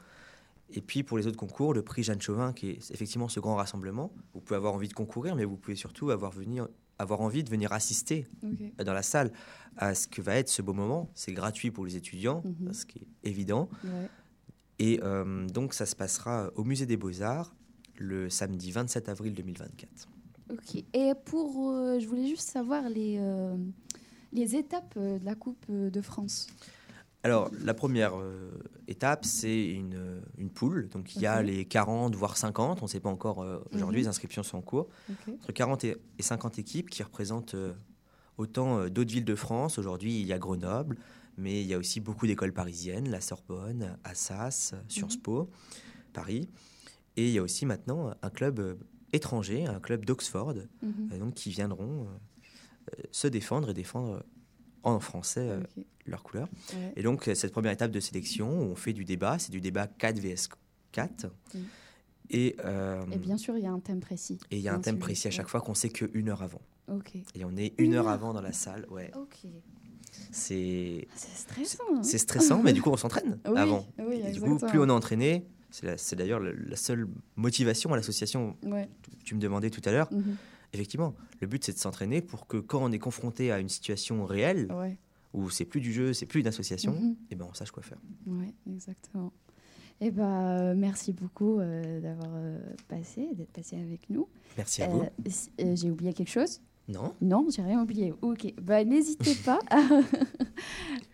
Et 0.73 0.81
puis 0.81 1.03
pour 1.03 1.17
les 1.17 1.27
autres 1.27 1.37
concours, 1.37 1.73
le 1.73 1.81
prix 1.81 2.03
Jeanne 2.03 2.21
Chauvin, 2.21 2.51
qui 2.53 2.71
est 2.71 2.91
effectivement 2.91 3.29
ce 3.29 3.39
grand 3.39 3.55
rassemblement, 3.55 4.11
vous 4.33 4.41
pouvez 4.41 4.57
avoir 4.57 4.73
envie 4.73 4.89
de 4.89 4.93
concourir, 4.93 5.35
mais 5.35 5.45
vous 5.45 5.55
pouvez 5.57 5.75
surtout 5.77 6.09
avoir, 6.11 6.31
venir, 6.31 6.67
avoir 6.99 7.21
envie 7.21 7.43
de 7.43 7.49
venir 7.49 7.71
assister 7.71 8.27
dans 8.83 8.93
la 8.93 9.01
salle 9.03 9.31
à 9.77 9.95
ce 9.95 10.07
que 10.07 10.21
va 10.21 10.35
être 10.35 10.49
ce 10.49 10.61
beau 10.61 10.73
moment. 10.73 11.09
C'est 11.13 11.31
gratuit 11.33 11.71
pour 11.71 11.85
les 11.85 11.95
étudiants, 11.95 12.43
Mhm. 12.43 12.73
ce 12.73 12.85
qui 12.85 12.99
est 12.99 13.29
évident. 13.29 13.69
Ouais. 13.83 14.09
Et 14.79 14.99
euh, 15.03 15.47
donc 15.47 15.73
ça 15.73 15.85
se 15.85 15.95
passera 15.95 16.51
au 16.55 16.63
Musée 16.63 16.85
des 16.85 16.97
Beaux-Arts 16.97 17.55
le 17.97 18.29
samedi 18.29 18.69
27 18.71 19.09
avril 19.09 19.33
2024. 19.33 20.07
Ok. 20.51 20.83
Et 20.93 21.13
pour, 21.25 21.71
euh, 21.71 21.99
je 21.99 22.07
voulais 22.07 22.27
juste 22.27 22.49
savoir 22.49 22.87
les, 22.89 23.17
euh, 23.19 23.55
les 24.33 24.55
étapes 24.55 24.97
de 24.97 25.23
la 25.25 25.33
Coupe 25.35 25.65
de 25.71 26.01
France. 26.01 26.47
Alors 27.27 27.51
la 27.61 27.73
première 27.73 28.17
euh, 28.17 28.51
étape, 28.87 29.25
c'est 29.25 29.65
une, 29.67 29.95
euh, 29.95 30.21
une 30.37 30.49
poule. 30.49 30.87
Donc 30.87 31.13
il 31.15 31.21
y 31.21 31.25
a 31.27 31.41
les 31.41 31.65
40, 31.65 32.15
voire 32.15 32.37
50, 32.37 32.81
on 32.81 32.85
ne 32.85 32.89
sait 32.89 33.01
pas 33.01 33.09
encore 33.09 33.41
euh, 33.43 33.59
aujourd'hui, 33.73 33.99
Mhm. 33.99 34.03
les 34.05 34.07
inscriptions 34.07 34.43
sont 34.43 34.57
en 34.59 34.61
cours. 34.61 34.87
Entre 35.27 35.51
40 35.51 35.83
et 35.83 35.97
et 36.17 36.23
50 36.23 36.57
équipes 36.57 36.89
qui 36.89 37.03
représentent 37.03 37.55
euh, 37.55 37.73
autant 38.37 38.87
d'autres 38.87 39.11
villes 39.11 39.25
de 39.25 39.35
France. 39.35 39.77
Aujourd'hui, 39.77 40.21
il 40.21 40.25
y 40.25 40.31
a 40.31 40.39
Grenoble, 40.39 40.95
mais 41.37 41.59
il 41.61 41.67
y 41.67 41.73
a 41.73 41.77
aussi 41.77 41.99
beaucoup 41.99 42.27
d'écoles 42.27 42.53
parisiennes, 42.53 43.09
la 43.09 43.19
Sorbonne, 43.19 43.97
Assas, 44.05 44.73
Sciences 44.87 45.17
Po, 45.17 45.49
Paris. 46.13 46.47
Et 47.17 47.25
il 47.27 47.33
y 47.33 47.39
a 47.39 47.43
aussi 47.43 47.65
maintenant 47.65 48.13
un 48.21 48.29
club 48.29 48.77
étranger, 49.11 49.65
un 49.65 49.79
club 49.81 50.05
d'Oxford, 50.05 50.53
Mhm. 50.81 51.19
donc 51.19 51.33
qui 51.33 51.49
viendront 51.49 52.07
se 53.11 53.27
défendre 53.27 53.71
et 53.71 53.73
défendre 53.73 54.23
en 54.83 54.99
français 54.99 55.49
euh, 55.49 55.59
Ok. 55.77 55.85
leur 56.05 56.23
couleur. 56.23 56.47
Ouais. 56.73 56.93
Et 56.95 57.03
donc, 57.03 57.27
euh, 57.27 57.35
cette 57.35 57.51
première 57.51 57.71
étape 57.71 57.91
de 57.91 57.99
sélection, 57.99 58.49
on 58.49 58.75
fait 58.75 58.93
du 58.93 59.03
débat, 59.05 59.37
c'est 59.39 59.51
du 59.51 59.61
débat 59.61 59.87
4 59.87 60.19
vs 60.19 60.49
4. 60.91 61.25
Mm. 61.53 61.57
Et, 62.29 62.55
euh, 62.65 63.01
Et 63.11 63.17
bien 63.17 63.37
sûr, 63.37 63.57
il 63.57 63.63
y 63.63 63.67
a 63.67 63.71
un 63.71 63.79
thème 63.79 63.99
précis. 64.01 64.37
et 64.51 64.57
il 64.57 64.61
y 64.61 64.67
a 64.69 64.73
un 64.73 64.79
thème 64.79 64.99
précis 64.99 65.27
à 65.27 65.31
chaque 65.31 65.47
fois 65.47 65.61
qu'on 65.61 65.73
sait 65.75 65.89
qu'une 65.89 66.29
heure 66.29 66.41
avant. 66.43 66.61
Ok. 66.89 67.15
Et 67.35 67.45
on 67.45 67.55
est 67.57 67.73
Une 67.77 67.85
une 67.87 67.93
heure 67.95 68.07
heure 68.07 68.13
avant 68.13 68.33
dans 68.33 68.41
la 68.41 68.53
salle. 68.53 68.85
Ouais. 68.89 69.11
Ok. 69.15 69.45
C'est 70.31 71.07
C'est 71.15 71.35
stressant. 71.37 71.83
hein. 71.95 72.03
c'est 72.03 72.17
stressant, 72.17 72.61
mais 72.63 72.73
du 72.73 72.81
coup, 72.81 72.89
on 72.89 72.97
s'entraîne 72.97 73.39
Oui, 73.47 73.57
avant. 73.57 73.85
oui, 73.99 74.21
Et 74.25 74.31
du 74.31 74.41
coup, 74.41 74.57
plus 74.57 74.79
on 74.79 74.87
est 74.89 74.91
entraîné, 74.91 75.45
c'est 75.69 76.15
d'ailleurs 76.15 76.39
le- 76.39 76.53
la 76.53 76.75
seule 76.75 77.07
motivation 77.35 77.93
à 77.93 77.95
l'association 77.97 78.57
Ouais. 78.63 78.89
que 79.03 79.11
tu 79.23 79.35
me 79.35 79.39
demandais 79.39 79.69
tout 79.69 79.81
à 79.85 79.91
l'heure. 79.91 80.11
Mhm. 80.11 80.35
Effectivement, 80.73 81.15
le 81.41 81.47
but 81.47 81.63
c'est 81.63 81.73
de 81.73 81.77
s'entraîner 81.79 82.21
pour 82.21 82.47
que 82.47 82.57
quand 82.57 82.83
on 82.83 82.91
est 82.91 82.99
confronté 82.99 83.51
à 83.51 83.59
une 83.59 83.69
situation 83.69 84.25
réelle, 84.25 84.71
Ouais. 84.73 84.97
où 85.33 85.49
c'est 85.49 85.65
plus 85.65 85.81
du 85.81 85.91
jeu, 85.93 86.13
c'est 86.13 86.25
plus 86.25 86.41
une 86.41 86.47
association, 86.47 87.15
et 87.31 87.35
ben 87.35 87.45
on 87.49 87.53
sache 87.53 87.71
quoi 87.71 87.83
faire. 87.83 87.97
Ouais, 88.25 88.53
exactement. 88.71 89.31
Eh 89.99 90.11
ben, 90.11 90.23
euh, 90.29 90.73
merci 90.75 91.11
beaucoup 91.11 91.59
euh, 91.59 91.99
d'avoir 92.01 92.29
euh, 92.35 92.59
passé, 92.87 93.29
d'être 93.33 93.51
passé 93.51 93.77
avec 93.81 94.09
nous. 94.11 94.27
Merci 94.55 94.83
à 94.83 94.87
vous. 94.89 95.01
Euh, 95.01 95.09
si- 95.27 95.49
j'ai 95.75 95.89
oublié 95.89 96.13
quelque 96.13 96.29
chose? 96.29 96.61
Non 96.87 97.15
Non, 97.19 97.47
j'ai 97.49 97.63
rien 97.63 97.81
oublié. 97.81 98.13
Ok, 98.21 98.53
bah, 98.61 98.83
n'hésitez 98.83 99.33
pas 99.43 99.59
à, 99.71 99.79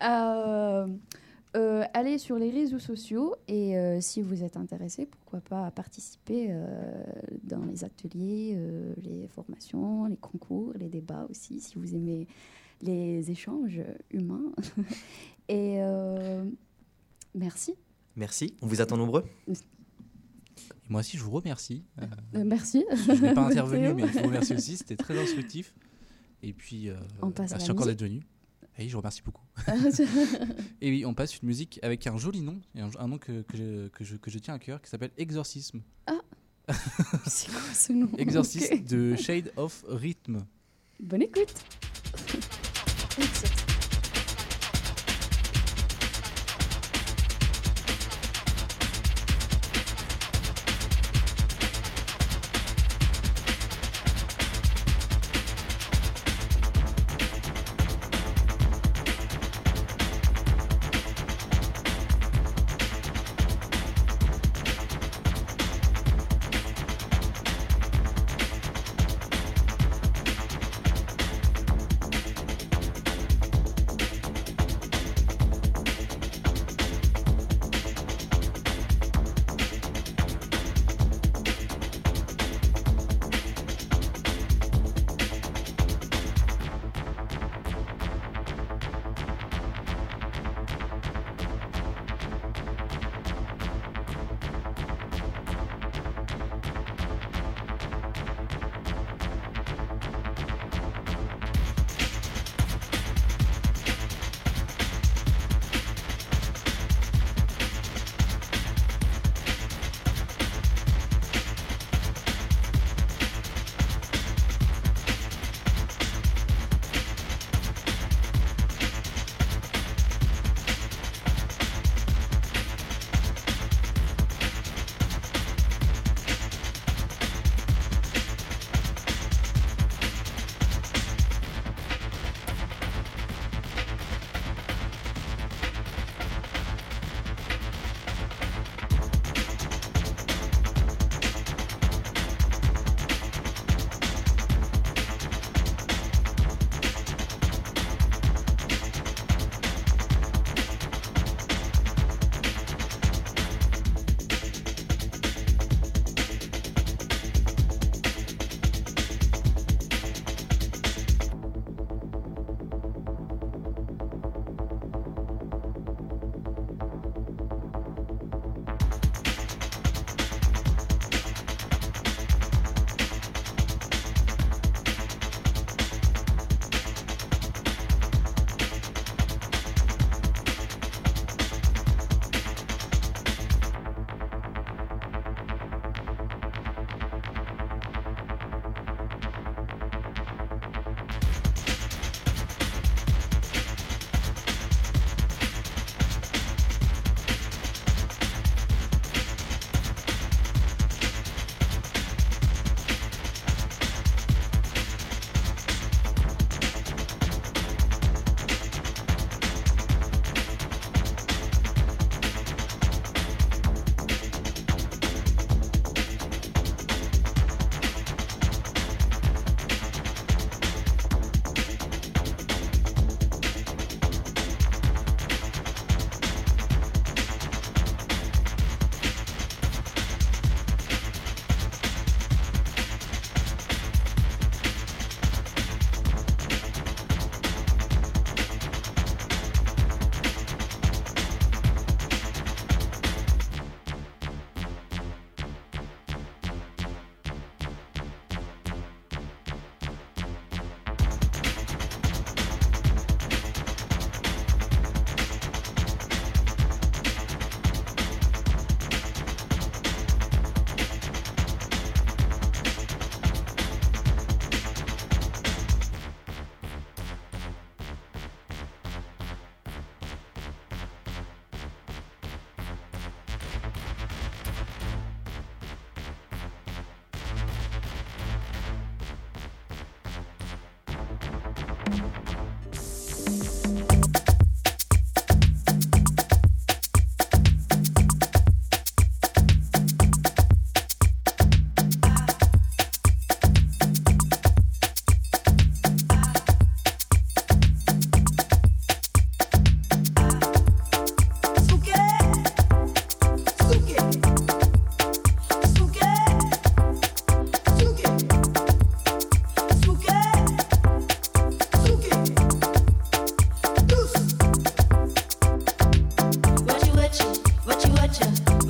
euh, 1.56 1.84
aller 1.94 2.18
sur 2.18 2.36
les 2.36 2.50
réseaux 2.50 2.78
sociaux 2.78 3.34
et 3.48 3.76
euh, 3.78 4.00
si 4.00 4.20
vous 4.22 4.42
êtes 4.42 4.56
intéressé, 4.56 5.06
pourquoi 5.06 5.40
pas 5.40 5.70
participer 5.70 6.48
euh, 6.50 7.04
dans 7.42 7.64
les 7.64 7.84
ateliers, 7.84 8.54
euh, 8.56 8.92
les 9.02 9.28
formations, 9.28 10.06
les 10.06 10.16
concours, 10.16 10.72
les 10.74 10.88
débats 10.88 11.26
aussi, 11.30 11.60
si 11.60 11.76
vous 11.78 11.94
aimez 11.94 12.26
les 12.82 13.30
échanges 13.30 13.80
humains. 14.10 14.52
et 15.48 15.76
euh, 15.80 16.44
merci. 17.34 17.74
Merci, 18.16 18.54
on 18.62 18.66
vous 18.66 18.80
attend 18.80 18.96
nombreux. 18.96 19.24
Et 19.48 19.52
moi 20.88 21.00
aussi, 21.00 21.16
je 21.16 21.22
vous 21.22 21.30
remercie. 21.30 21.84
Euh, 22.00 22.06
Euh, 22.36 22.44
merci. 22.44 22.84
je 22.92 23.12
n'ai 23.12 23.32
pas 23.34 23.46
intervenu, 23.50 23.94
mais 23.94 24.06
je 24.08 24.18
vous 24.18 24.24
remercie 24.26 24.54
aussi. 24.54 24.76
C'était 24.76 24.96
très 24.96 25.18
instructif. 25.18 25.74
Et 26.42 26.52
puis, 26.52 26.90
euh, 26.90 26.96
On 27.22 27.30
passe 27.30 27.52
à 27.52 27.54
merci 27.54 27.68
la 27.68 27.74
encore 27.74 27.86
d'être 27.86 28.02
venu. 28.02 28.20
Oui, 28.78 28.88
je 28.88 28.92
vous 28.92 28.98
remercie 28.98 29.22
beaucoup. 29.22 29.43
Et 30.80 30.90
oui, 30.90 31.06
on 31.06 31.14
passe 31.14 31.38
une 31.40 31.48
musique 31.48 31.78
avec 31.82 32.06
un 32.06 32.16
joli 32.16 32.40
nom, 32.40 32.60
et 32.74 32.80
un, 32.80 32.90
un 32.98 33.08
nom 33.08 33.18
que, 33.18 33.42
que, 33.42 33.56
je, 33.56 33.88
que, 33.88 34.04
je, 34.04 34.16
que 34.16 34.30
je 34.30 34.38
tiens 34.38 34.54
à 34.54 34.58
cœur, 34.58 34.80
qui 34.82 34.90
s'appelle 34.90 35.12
Exorcisme. 35.16 35.82
C'est 37.26 37.50
quoi 37.50 37.60
ce 37.74 37.92
nom? 37.92 38.08
Exorcisme 38.16 38.78
de 38.84 39.16
Shade 39.16 39.52
of 39.56 39.84
Rhythm. 39.88 40.44
Bonne 41.00 41.22
écoute. 41.22 41.54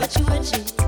what 0.05 0.19
you, 0.19 0.25
what 0.27 0.84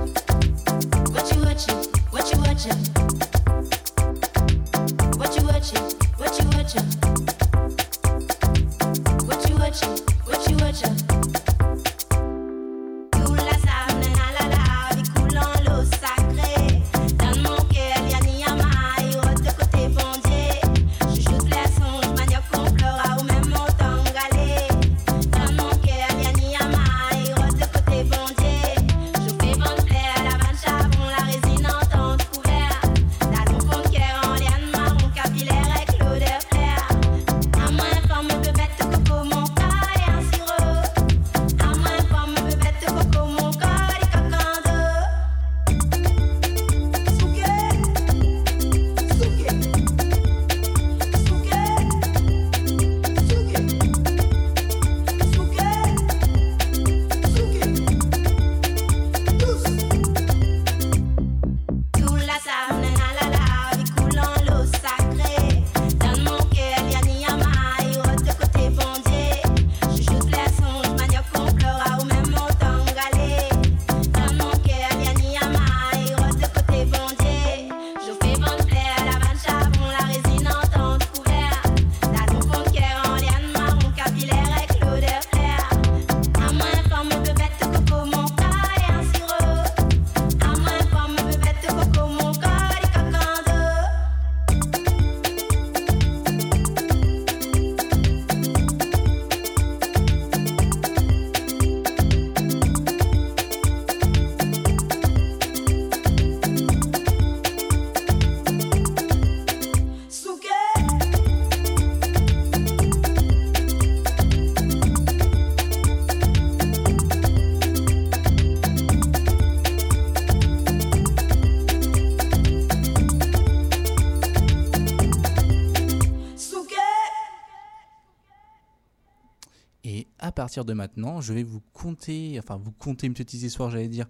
de 130.64 130.72
maintenant, 130.72 131.20
je 131.20 131.32
vais 131.32 131.42
vous 131.42 131.62
conter, 131.72 132.36
enfin 132.38 132.56
vous 132.56 132.72
conter 132.72 133.06
une 133.06 133.14
petite 133.14 133.42
histoire, 133.42 133.70
j'allais 133.70 133.88
dire, 133.88 134.06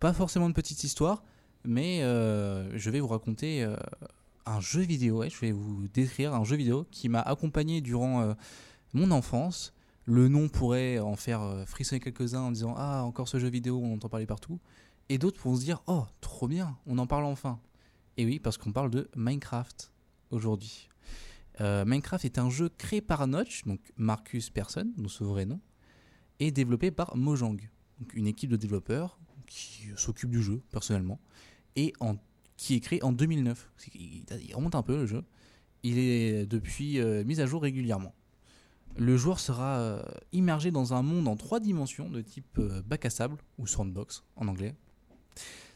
pas 0.00 0.12
forcément 0.12 0.46
une 0.46 0.54
petite 0.54 0.82
histoire, 0.82 1.22
mais 1.64 2.02
euh, 2.02 2.76
je 2.76 2.90
vais 2.90 3.00
vous 3.00 3.08
raconter 3.08 3.62
euh, 3.62 3.76
un 4.46 4.60
jeu 4.60 4.80
vidéo. 4.80 5.18
ouais, 5.18 5.30
je 5.30 5.38
vais 5.38 5.52
vous 5.52 5.86
décrire 5.88 6.34
un 6.34 6.42
jeu 6.42 6.56
vidéo 6.56 6.86
qui 6.90 7.08
m'a 7.08 7.20
accompagné 7.20 7.82
durant 7.82 8.22
euh, 8.22 8.34
mon 8.94 9.10
enfance. 9.10 9.74
Le 10.06 10.28
nom 10.28 10.48
pourrait 10.48 10.98
en 10.98 11.14
faire 11.14 11.64
frissonner 11.66 12.00
quelques-uns 12.00 12.40
en 12.40 12.50
disant 12.50 12.74
Ah, 12.76 13.04
encore 13.04 13.28
ce 13.28 13.38
jeu 13.38 13.48
vidéo, 13.48 13.78
on 13.80 13.94
entend 13.94 14.08
parler 14.08 14.26
partout. 14.26 14.58
Et 15.08 15.18
d'autres 15.18 15.38
pourront 15.38 15.56
se 15.56 15.64
dire 15.64 15.82
Oh, 15.86 16.04
trop 16.20 16.48
bien, 16.48 16.78
on 16.86 16.98
en 16.98 17.06
parle 17.06 17.26
enfin. 17.26 17.60
Et 18.16 18.24
oui, 18.24 18.40
parce 18.40 18.56
qu'on 18.56 18.72
parle 18.72 18.90
de 18.90 19.08
Minecraft 19.14 19.92
aujourd'hui. 20.30 20.88
Minecraft 21.60 22.24
est 22.24 22.38
un 22.38 22.48
jeu 22.48 22.70
créé 22.70 23.02
par 23.02 23.26
Notch, 23.26 23.64
donc 23.66 23.80
Marcus 23.98 24.48
Persson, 24.48 24.90
dont 24.96 25.10
ce 25.10 25.24
vrai 25.24 25.44
nom, 25.44 25.60
et 26.40 26.50
développé 26.50 26.90
par 26.90 27.16
Mojang, 27.16 27.58
une 28.14 28.26
équipe 28.26 28.50
de 28.50 28.56
développeurs 28.56 29.18
qui 29.46 29.88
s'occupe 29.96 30.30
du 30.30 30.42
jeu 30.42 30.62
personnellement, 30.70 31.20
et 31.76 31.92
qui 32.56 32.74
est 32.74 32.80
créé 32.80 33.02
en 33.04 33.12
2009. 33.12 33.70
C'est- 33.76 33.90
Il, 33.94 34.54
remonte 34.54 34.74
un 34.74 34.82
peu 34.82 34.96
le 34.96 35.06
jeu. 35.06 35.24
Il 35.82 35.98
est 35.98 36.46
depuis 36.46 36.98
euh, 36.98 37.24
mis 37.24 37.40
à 37.40 37.46
jour 37.46 37.62
régulièrement. 37.62 38.14
Le 38.96 39.16
joueur 39.16 39.38
sera 39.38 39.78
euh, 39.78 40.02
immergé 40.32 40.70
dans 40.70 40.94
un 40.94 41.02
monde 41.02 41.28
en 41.28 41.36
trois 41.36 41.60
dimensions 41.60 42.10
de 42.10 42.20
type 42.20 42.58
euh, 42.58 42.82
bac 42.82 43.04
à 43.04 43.10
sable 43.10 43.38
ou 43.58 43.66
sandbox 43.66 44.24
en 44.36 44.48
anglais. 44.48 44.74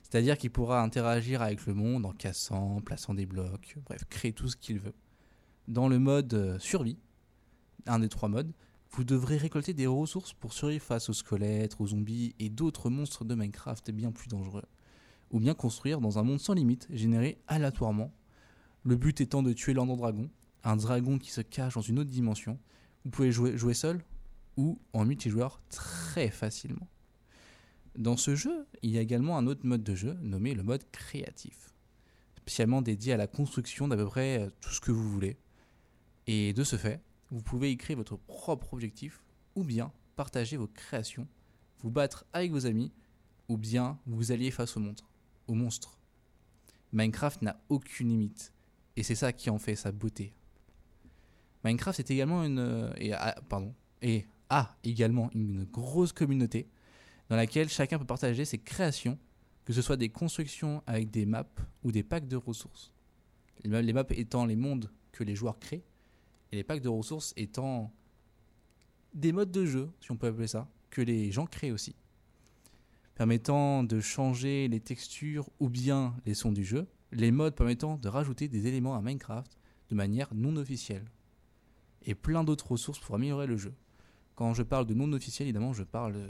C'est-à-dire 0.03 0.37
qu'il 0.37 0.51
pourra 0.51 0.83
interagir 0.83 1.43
avec 1.43 1.65
le 1.67 1.75
monde 1.75 2.05
en 2.07 2.13
cassant, 2.13 2.81
plaçant 2.81 3.15
des 3.15 3.27
blocs, 3.27 3.77
bref, 3.85 4.05
créer 4.11 4.33
tout 4.33 4.49
ce 4.49 4.57
qu'il 4.57 4.79
veut. 4.79 4.95
Dans 5.69 5.89
le 5.89 5.99
mode 5.99 6.59
survie, 6.61 6.99
un 7.87 7.99
des 8.01 8.09
trois 8.09 8.29
modes, 8.29 8.53
vous 8.95 9.03
devrez 9.03 9.37
récolter 9.37 9.75
des 9.75 9.89
ressources 9.89 10.33
pour 10.33 10.53
survivre 10.53 10.85
face 10.85 11.09
aux 11.09 11.15
squelettes, 11.15 11.75
aux 11.81 11.89
zombies 11.89 12.33
et 12.39 12.49
d'autres 12.49 12.91
monstres 12.91 13.25
de 13.25 13.35
Minecraft 13.35 13.91
bien 13.91 14.13
plus 14.13 14.29
dangereux. 14.29 14.63
Ou 15.33 15.41
bien 15.41 15.55
construire 15.55 16.01
dans 16.01 16.21
un 16.21 16.23
monde 16.23 16.39
sans 16.39 16.55
limite, 16.55 16.87
généré 16.91 17.39
aléatoirement. 17.49 18.13
Le 18.85 18.95
but 18.95 19.21
étant 19.21 19.43
de 19.43 19.53
tuer 19.53 19.75
l'Ender 19.75 19.97
Dragon, 19.97 20.31
un 20.63 20.77
dragon 20.77 21.19
qui 21.19 21.33
se 21.33 21.41
cache 21.41 21.75
dans 21.75 21.81
une 21.81 21.99
autre 21.99 22.11
dimension. 22.11 22.57
Vous 23.05 23.11
pouvez 23.11 23.33
jouer, 23.33 23.59
jouer 23.59 23.75
seul 23.75 24.01
ou 24.57 24.79
en 24.93 25.05
multijoueur 25.05 25.61
très 25.71 26.31
facilement. 26.31 26.87
Dans 27.99 28.17
ce 28.17 28.37
jeu, 28.37 28.65
il 28.83 28.91
y 28.91 28.99
a 28.99 29.01
également 29.01 29.37
un 29.37 29.49
autre 29.49 29.67
mode 29.67 29.83
de 29.83 29.97
jeu 29.97 30.17
nommé 30.23 30.55
le 30.55 30.63
mode 30.63 30.89
créatif, 30.93 31.75
spécialement 32.37 32.81
dédié 32.81 33.13
à 33.13 33.17
la 33.17 33.27
construction 33.27 33.89
d'à 33.89 33.97
peu 33.97 34.07
près 34.07 34.49
tout 34.61 34.71
ce 34.71 34.81
que 34.81 34.93
vous 34.93 35.11
voulez. 35.11 35.37
Et 36.29 36.53
de 36.53 36.63
ce 36.63 36.77
fait, 36.77 37.03
vous 37.35 37.43
pouvez 37.43 37.73
y 37.73 37.77
créer 37.77 37.97
votre 37.97 38.17
propre 38.17 38.75
objectif 38.75 39.25
ou 39.57 39.65
bien 39.65 39.93
partager 40.15 40.57
vos 40.57 40.69
créations, 40.69 41.27
vous 41.81 41.91
battre 41.91 42.25
avec 42.33 42.53
vos 42.53 42.65
amis 42.65 42.93
ou 43.49 43.57
bien 43.57 43.99
vous 44.07 44.31
allier 44.31 44.53
face 44.53 44.77
au 44.77 44.81
monstre. 44.81 45.11
Au 45.49 45.55
monstre. 45.55 45.99
Minecraft 46.93 47.43
n'a 47.43 47.61
aucune 47.69 48.11
limite 48.11 48.53
et 48.95 49.03
c'est 49.03 49.17
ça 49.17 49.33
qui 49.33 49.51
en 49.51 49.59
fait 49.59 49.75
sa 49.75 49.91
beauté. 49.91 50.33
Minecraft 51.65 51.99
est 51.99 52.11
également 52.13 52.45
une 52.45 52.61
euh, 52.61 52.93
et 54.01 54.27
a, 54.49 54.77
également 54.85 55.29
une 55.35 55.65
grosse 55.65 56.13
communauté 56.13 56.69
dans 57.29 57.37
laquelle 57.37 57.69
chacun 57.69 57.99
peut 57.99 58.07
partager 58.07 58.45
ses 58.45 58.59
créations, 58.59 59.19
que 59.65 59.73
ce 59.73 59.83
soit 59.83 59.97
des 59.97 60.09
constructions 60.09 60.85
avec 60.87 61.11
des 61.11 61.27
maps 61.27 61.45
ou 61.83 61.91
des 61.91 62.05
packs 62.05 62.29
de 62.29 62.37
ressources. 62.37 62.93
Les 63.65 63.93
maps 63.93 64.05
étant 64.11 64.47
les 64.47 64.55
mondes 64.55 64.89
que 65.11 65.25
les 65.25 65.35
joueurs 65.35 65.59
créent 65.59 65.83
et 66.55 66.59
les 66.59 66.65
packs 66.65 66.83
de 66.83 66.89
ressources 66.89 67.35
étant 67.37 67.93
des 69.13 69.33
modes 69.33 69.51
de 69.51 69.67
jeu, 69.67 69.91
si 70.01 70.13
on 70.13 70.17
peut 70.17 70.29
appeler 70.29 70.47
ça, 70.47 70.69
que 70.91 71.03
les 71.03 71.33
gens 71.33 71.47
créent 71.47 71.73
aussi, 71.73 71.97
permettant 73.17 73.83
de 73.83 73.99
changer 73.99 74.69
les 74.69 74.79
textures 74.79 75.51
ou 75.59 75.69
bien 75.69 76.17
les 76.27 76.35
sons 76.35 76.53
du 76.53 76.65
jeu, 76.65 76.87
les 77.11 77.33
modes 77.33 77.57
permettant 77.57 77.97
de 77.97 78.09
rajouter 78.09 78.49
des 78.49 78.69
éléments 78.69 78.95
à 78.95 79.03
Minecraft 79.03 79.59
de 79.91 79.95
manière 79.97 80.33
non 80.33 80.57
officielle, 80.57 81.05
et 82.03 82.15
plein 82.15 82.45
d'autres 82.45 82.71
ressources 82.71 83.01
pour 83.01 83.17
améliorer 83.17 83.49
le 83.49 83.57
jeu. 83.57 83.75
Quand 84.37 84.55
je 84.55 84.63
parle 84.63 84.87
de 84.87 84.95
non 84.95 85.13
officiel, 85.13 85.49
évidemment, 85.49 85.73
je 85.73 85.83
parle 85.83 86.29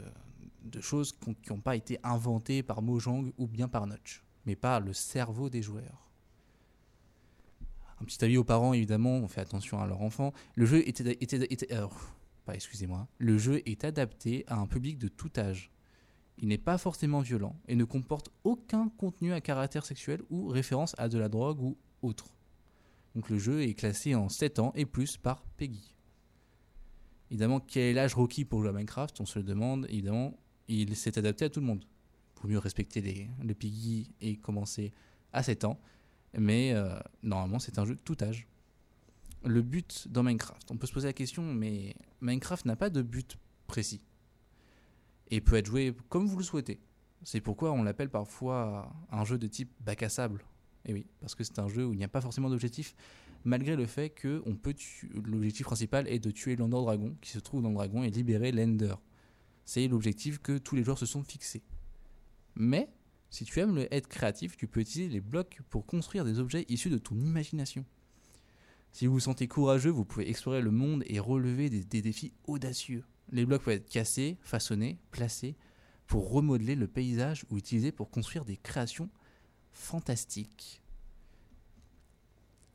de 0.63 0.81
choses 0.81 1.11
qui 1.11 1.51
n'ont 1.51 1.61
pas 1.61 1.75
été 1.75 1.99
inventées 2.03 2.63
par 2.63 2.81
Mojang 2.81 3.31
ou 3.37 3.47
bien 3.47 3.67
par 3.67 3.85
Notch, 3.85 4.23
mais 4.47 4.55
par 4.55 4.79
le 4.79 4.93
cerveau 4.93 5.49
des 5.49 5.61
joueurs. 5.61 6.04
Un 8.01 8.05
petit 8.05 8.23
avis 8.23 8.37
aux 8.37 8.43
parents, 8.43 8.73
évidemment, 8.73 9.15
on 9.15 9.27
fait 9.27 9.41
attention 9.41 9.79
à 9.79 9.87
leur 9.87 10.01
enfant. 10.01 10.27
Euh. 10.27 10.39
Le 13.19 13.37
jeu 13.37 13.61
est 13.65 13.83
adapté 13.85 14.43
à 14.47 14.57
un 14.57 14.67
public 14.67 14.97
de 14.97 15.07
tout 15.07 15.31
âge. 15.37 15.71
Il 16.37 16.49
n'est 16.49 16.57
pas 16.57 16.77
forcément 16.77 17.21
violent 17.21 17.55
et 17.67 17.75
ne 17.75 17.85
comporte 17.85 18.29
aucun 18.43 18.89
contenu 18.97 19.31
à 19.31 19.39
caractère 19.39 19.85
sexuel 19.85 20.21
ou 20.29 20.47
référence 20.47 20.93
à 20.97 21.07
de 21.07 21.17
la 21.17 21.29
drogue 21.29 21.61
ou 21.61 21.77
autre. 22.01 22.35
Donc 23.15 23.29
le 23.29 23.39
jeu 23.39 23.61
est 23.61 23.73
classé 23.73 24.15
en 24.15 24.27
7 24.27 24.59
ans 24.59 24.73
et 24.75 24.85
plus 24.85 25.15
par 25.15 25.43
Peggy. 25.57 25.95
Évidemment, 27.31 27.61
quel 27.61 27.83
est 27.83 27.93
l'âge 27.93 28.13
requis 28.13 28.43
pour 28.43 28.59
jouer 28.59 28.69
à 28.69 28.73
Minecraft? 28.73 29.19
On 29.21 29.25
se 29.25 29.39
le 29.39 29.45
demande. 29.45 29.87
Évidemment, 29.89 30.37
il 30.67 30.95
s'est 30.95 31.17
adapté 31.17 31.45
à 31.45 31.49
tout 31.49 31.61
le 31.61 31.65
monde. 31.65 31.85
Pour 32.35 32.49
mieux 32.49 32.59
respecter 32.59 33.01
les, 33.01 33.29
le 33.41 33.53
piggy 33.53 34.11
et 34.19 34.35
commencer 34.35 34.93
à 35.31 35.41
7 35.41 35.63
ans. 35.63 35.79
Mais 36.37 36.73
euh, 36.73 36.97
normalement, 37.23 37.59
c'est 37.59 37.79
un 37.79 37.85
jeu 37.85 37.95
de 37.95 37.99
tout 37.99 38.17
âge. 38.21 38.47
Le 39.43 39.61
but 39.61 40.07
dans 40.09 40.23
Minecraft, 40.23 40.71
on 40.71 40.77
peut 40.77 40.87
se 40.87 40.93
poser 40.93 41.07
la 41.07 41.13
question, 41.13 41.43
mais 41.43 41.95
Minecraft 42.21 42.65
n'a 42.65 42.75
pas 42.75 42.89
de 42.89 43.01
but 43.01 43.37
précis. 43.67 44.01
Et 45.29 45.41
peut 45.41 45.55
être 45.55 45.67
joué 45.67 45.95
comme 46.09 46.25
vous 46.27 46.37
le 46.37 46.43
souhaitez. 46.43 46.79
C'est 47.23 47.41
pourquoi 47.41 47.71
on 47.71 47.83
l'appelle 47.83 48.09
parfois 48.09 48.93
un 49.11 49.23
jeu 49.23 49.37
de 49.37 49.47
type 49.47 49.71
bac 49.81 50.03
à 50.03 50.09
sable. 50.09 50.43
Et 50.85 50.93
oui, 50.93 51.07
parce 51.19 51.35
que 51.35 51.43
c'est 51.43 51.59
un 51.59 51.67
jeu 51.67 51.85
où 51.85 51.93
il 51.93 51.97
n'y 51.97 52.03
a 52.03 52.07
pas 52.07 52.21
forcément 52.21 52.49
d'objectif, 52.49 52.95
malgré 53.43 53.75
le 53.75 53.85
fait 53.85 54.09
que 54.09 54.43
l'objectif 55.25 55.65
principal 55.65 56.07
est 56.07 56.19
de 56.19 56.31
tuer 56.31 56.55
l'Ender 56.55 56.77
Dragon 56.77 57.15
qui 57.21 57.31
se 57.31 57.39
trouve 57.39 57.61
dans 57.61 57.69
le 57.69 57.75
dragon 57.75 58.03
et 58.03 58.09
libérer 58.11 58.51
l'Ender. 58.51 58.95
C'est 59.65 59.87
l'objectif 59.87 60.39
que 60.39 60.57
tous 60.57 60.75
les 60.75 60.83
joueurs 60.83 60.99
se 60.99 61.07
sont 61.07 61.23
fixés. 61.23 61.63
Mais 62.55 62.89
si 63.29 63.45
tu 63.45 63.59
aimes 63.59 63.75
le 63.75 63.93
être 63.93 64.07
créatif, 64.07 64.55
tu 64.57 64.67
peux 64.67 64.79
utiliser 64.79 65.11
les 65.11 65.21
blocs 65.21 65.59
pour 65.69 65.85
construire 65.85 66.25
des 66.25 66.39
objets 66.39 66.65
issus 66.69 66.89
de 66.89 66.97
ton 66.97 67.15
imagination. 67.19 67.85
Si 68.91 69.07
vous 69.07 69.13
vous 69.13 69.19
sentez 69.19 69.47
courageux, 69.47 69.89
vous 69.89 70.05
pouvez 70.05 70.29
explorer 70.29 70.61
le 70.61 70.71
monde 70.71 71.03
et 71.07 71.19
relever 71.19 71.69
des, 71.69 71.83
des 71.83 72.01
défis 72.01 72.31
audacieux. 72.45 73.03
Les 73.31 73.45
blocs 73.45 73.63
peuvent 73.63 73.73
être 73.73 73.89
cassés, 73.89 74.37
façonnés, 74.41 74.99
placés 75.11 75.55
pour 76.07 76.31
remodeler 76.31 76.75
le 76.75 76.87
paysage 76.87 77.45
ou 77.49 77.57
utilisés 77.57 77.91
pour 77.91 78.09
construire 78.09 78.45
des 78.45 78.57
créations 78.57 79.09
fantastiques. 79.73 80.81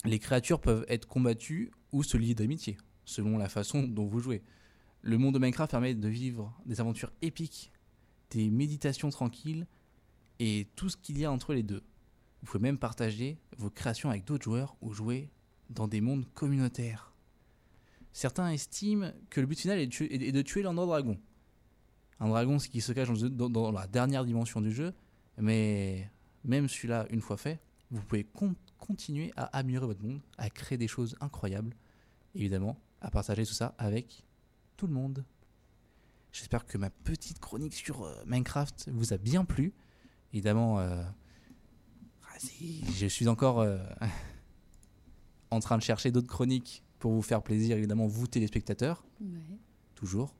Les 0.04 0.18
créatures 0.18 0.60
peuvent 0.60 0.84
être 0.88 1.06
combattues 1.06 1.70
ou 1.92 2.02
se 2.02 2.16
lier 2.16 2.34
d'amitié, 2.34 2.76
selon 3.04 3.38
la 3.38 3.48
façon 3.48 3.82
dont 3.82 4.06
vous 4.06 4.20
jouez. 4.20 4.42
Le 5.02 5.18
monde 5.18 5.34
de 5.34 5.38
Minecraft 5.38 5.70
permet 5.70 5.94
de 5.94 6.08
vivre 6.08 6.58
des 6.66 6.80
aventures 6.80 7.12
épiques, 7.22 7.72
des 8.30 8.50
méditations 8.50 9.10
tranquilles 9.10 9.66
et 10.40 10.66
tout 10.74 10.88
ce 10.88 10.96
qu'il 10.96 11.18
y 11.18 11.24
a 11.24 11.30
entre 11.30 11.54
les 11.54 11.62
deux. 11.62 11.82
Vous 12.40 12.46
pouvez 12.46 12.62
même 12.62 12.78
partager 12.78 13.38
vos 13.58 13.70
créations 13.70 14.08
avec 14.08 14.24
d'autres 14.24 14.42
joueurs 14.42 14.74
ou 14.80 14.92
jouer 14.92 15.30
dans 15.68 15.86
des 15.86 16.00
mondes 16.00 16.24
communautaires. 16.34 17.12
Certains 18.12 18.50
estiment 18.50 19.12
que 19.28 19.40
le 19.40 19.46
but 19.46 19.60
final 19.60 19.78
est 19.78 19.86
de 19.86 19.92
tuer, 19.92 20.42
tuer 20.42 20.62
l'Ender 20.62 20.86
Dragon. 20.86 21.20
Un 22.18 22.28
dragon 22.28 22.58
ce 22.58 22.68
qui 22.68 22.80
se 22.80 22.92
cache 22.92 23.08
dans, 23.10 23.70
la 23.70 23.86
dernière 23.86 24.24
dimension 24.24 24.60
du 24.60 24.72
jeu, 24.72 24.92
mais 25.38 26.10
même 26.44 26.68
celui-là, 26.68 27.06
une 27.10 27.20
fois 27.20 27.36
fait, 27.36 27.60
vous 27.90 28.02
pouvez 28.02 28.24
con- 28.24 28.56
continuer 28.78 29.32
à 29.36 29.44
améliorer 29.58 29.86
votre 29.86 30.02
monde, 30.02 30.20
à 30.38 30.50
créer 30.50 30.78
des 30.78 30.88
choses 30.88 31.16
incroyables, 31.20 31.74
évidemment, 32.34 32.78
à 33.00 33.10
partager 33.10 33.46
tout 33.46 33.54
ça 33.54 33.74
avec 33.78 34.24
tout 34.76 34.86
le 34.86 34.92
monde. 34.94 35.24
J'espère 36.32 36.64
que 36.66 36.78
ma 36.78 36.90
petite 36.90 37.38
chronique 37.38 37.74
sur 37.74 38.04
euh, 38.04 38.22
Minecraft 38.26 38.88
vous 38.92 39.12
a 39.12 39.18
bien 39.18 39.44
plu. 39.44 39.72
Évidemment, 40.32 40.78
euh, 40.78 41.02
ah, 42.24 42.36
je 42.94 43.06
suis 43.06 43.28
encore 43.28 43.60
euh, 43.60 43.78
en 45.50 45.60
train 45.60 45.76
de 45.78 45.82
chercher 45.82 46.10
d'autres 46.12 46.28
chroniques 46.28 46.82
pour 46.98 47.12
vous 47.12 47.22
faire 47.22 47.42
plaisir, 47.42 47.76
évidemment, 47.76 48.06
vous 48.06 48.26
téléspectateurs, 48.26 49.04
Ouais. 49.20 49.28
toujours. 49.94 50.34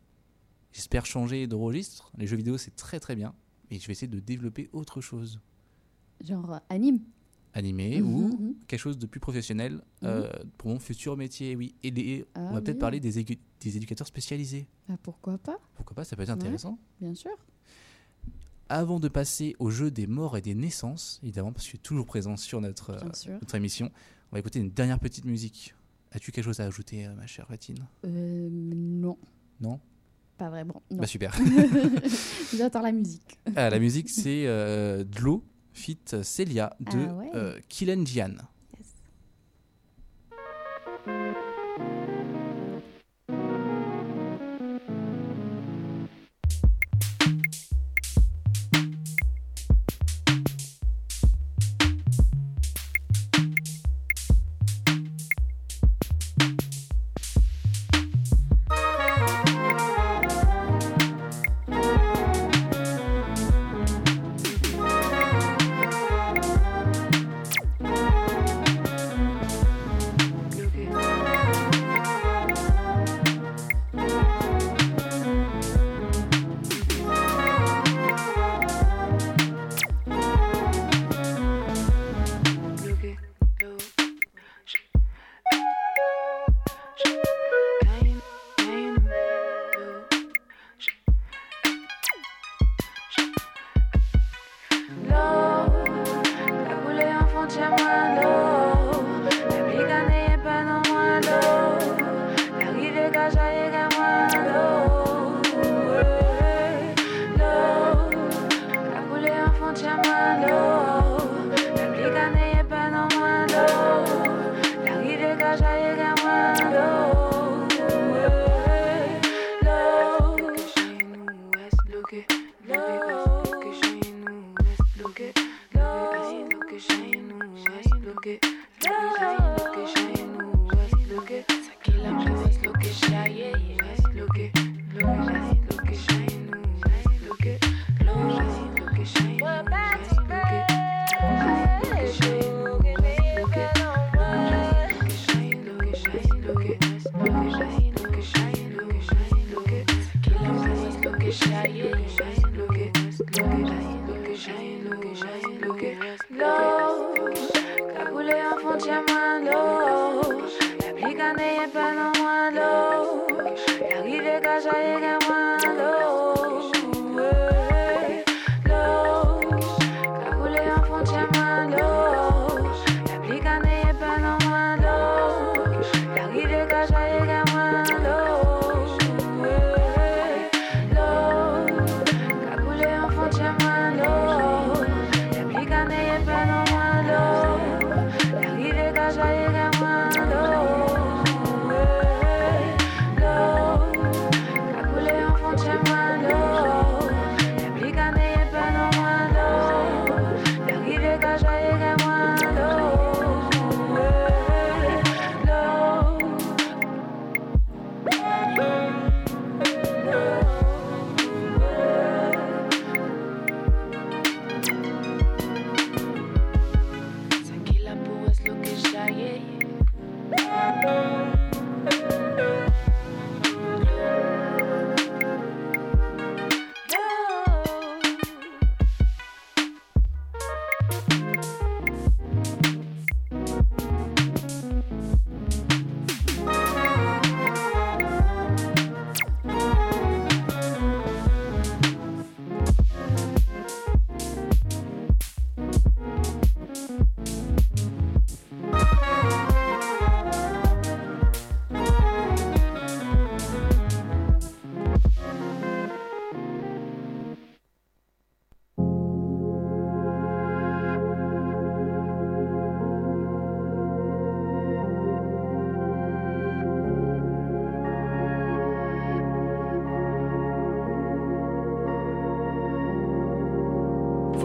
J'espère 0.73 1.05
changer 1.07 1.47
de 1.47 1.55
registre. 1.57 2.13
Les 2.17 2.27
jeux 2.27 2.37
vidéo, 2.37 2.57
c'est 2.57 2.77
très 2.77 3.01
très 3.01 3.17
bien. 3.17 3.35
Et 3.71 3.79
je 3.79 3.87
vais 3.87 3.93
essayer 3.93 4.07
de 4.09 4.21
développer 4.21 4.69
autre 4.73 5.01
chose. 5.01 5.41
Genre 6.25 6.55
euh, 6.55 6.59
anime. 6.69 7.01
Animé 7.53 8.01
Mhm, 8.01 8.15
ou 8.15 8.29
mhm. 8.29 8.55
quelque 8.69 8.79
chose 8.79 8.97
de 8.97 9.07
plus 9.07 9.19
professionnel 9.19 9.83
euh, 10.05 10.31
pour 10.57 10.71
mon 10.71 10.79
futur 10.79 11.17
métier, 11.17 11.57
oui. 11.57 11.75
Et 11.83 11.91
les- 11.91 12.25
Ah 12.35 12.47
on 12.51 12.55
va 12.55 12.61
peut-être 12.61 12.79
parler 12.79 13.01
des, 13.01 13.19
éducateurs 13.19 14.07
spécialisés. 14.07 14.69
Ah, 14.89 14.97
pourquoi 15.03 15.37
pas? 15.39 15.59
Pourquoi 15.75 15.97
pas, 15.97 16.05
ça 16.05 16.15
peut 16.15 16.23
être 16.23 16.29
Ouais. 16.29 16.35
intéressant. 16.35 16.79
Bien 17.01 17.13
sûr. 17.15 17.33
Avant 18.73 19.01
de 19.01 19.09
passer 19.09 19.57
au 19.59 19.69
jeu 19.71 19.91
des 19.91 20.07
morts 20.07 20.37
et 20.37 20.41
des 20.41 20.55
naissances, 20.55 21.19
évidemment, 21.25 21.51
parce 21.53 21.65
que 21.65 21.67
je 21.67 21.71
suis 21.71 21.79
toujours 21.81 22.07
présent 22.07 22.37
sur 22.37 22.61
notre, 22.61 22.91
euh, 22.91 23.33
notre 23.33 23.55
émission, 23.57 23.91
on 24.31 24.37
va 24.37 24.39
écouter 24.39 24.61
une 24.61 24.71
dernière 24.71 25.01
petite 25.01 25.25
musique. 25.25 25.75
As-tu 26.13 26.31
quelque 26.31 26.45
chose 26.45 26.61
à 26.61 26.67
ajouter, 26.67 27.05
euh, 27.07 27.15
ma 27.15 27.27
chère 27.27 27.47
Latine 27.51 27.85
Euh, 28.07 28.49
non, 28.51 29.19
Non? 29.61 29.81
Pas 30.39 30.49
vraiment. 30.51 30.83
Non. 30.91 30.99
Bah 30.99 31.07
super. 31.07 31.37
J'attends 32.57 32.81
la 32.83 32.93
musique. 32.93 33.39
Ah, 33.57 33.69
la 33.71 33.79
musique, 33.79 34.09
c'est 34.09 34.45
euh, 34.47 35.05
Dlo 35.05 35.45
fit 35.73 35.99
Celia 36.23 36.75
de 36.81 37.07
Ah 37.09 37.15
ouais. 37.15 37.31
euh, 37.35 37.59
llamándolo. 158.91 160.10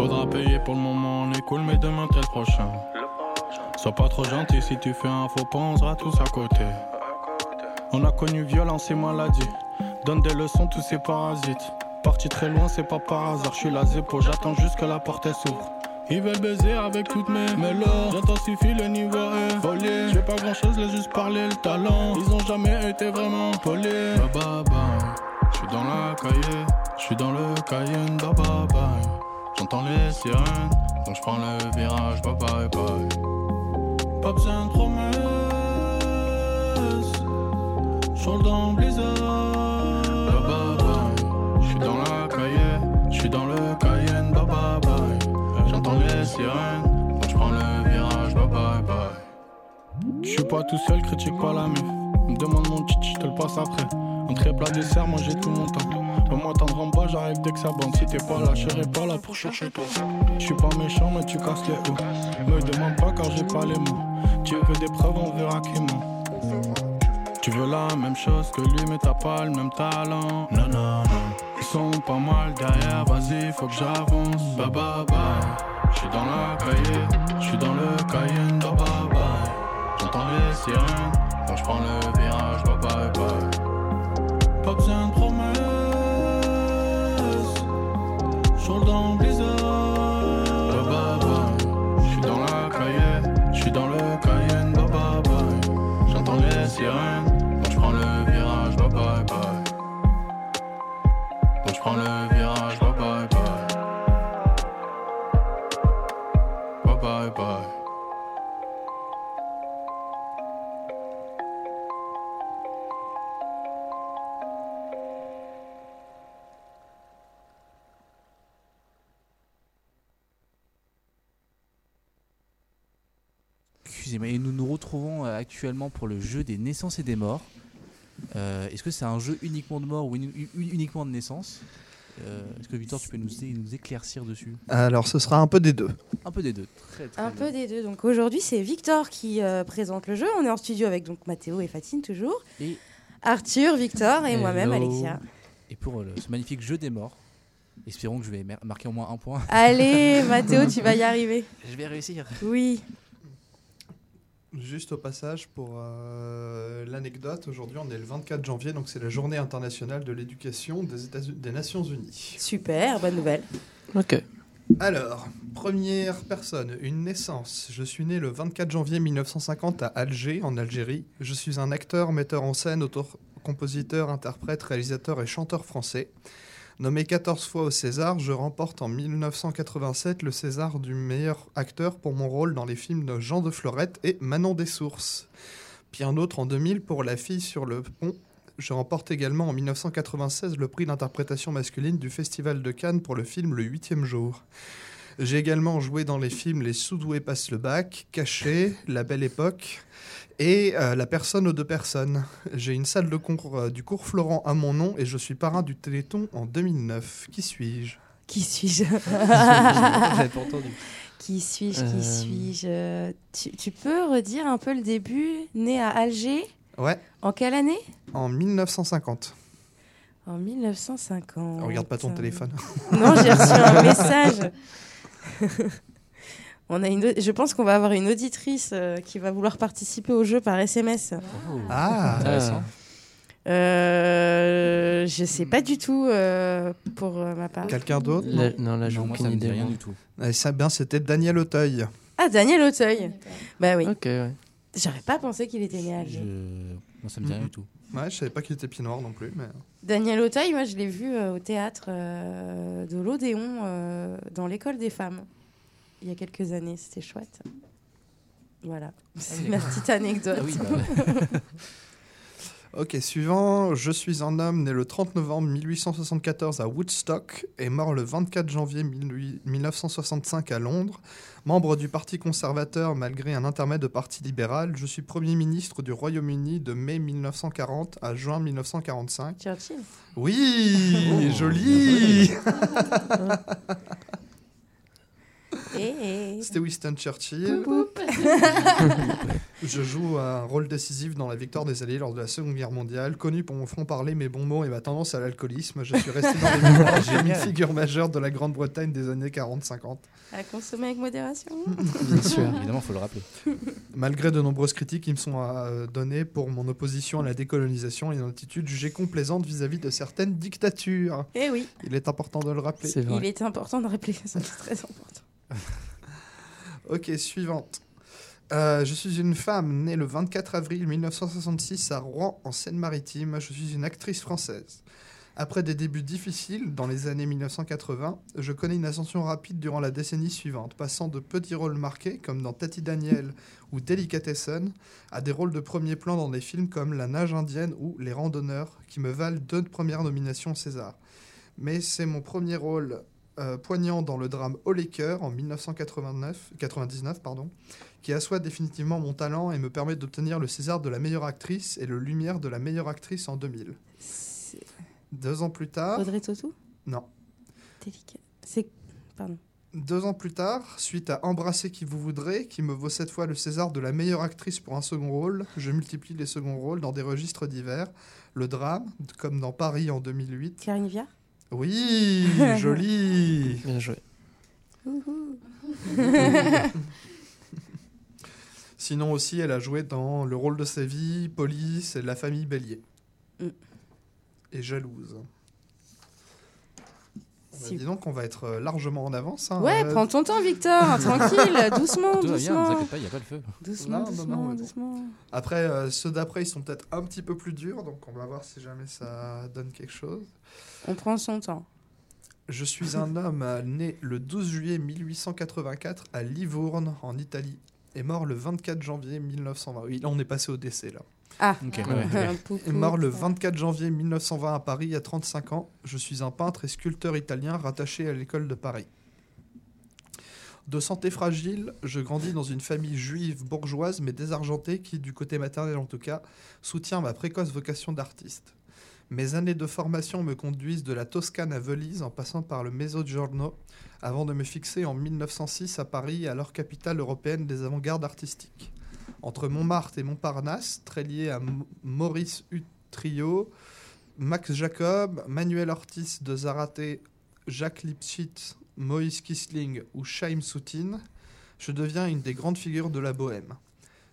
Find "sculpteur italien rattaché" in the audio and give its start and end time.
416.67-418.07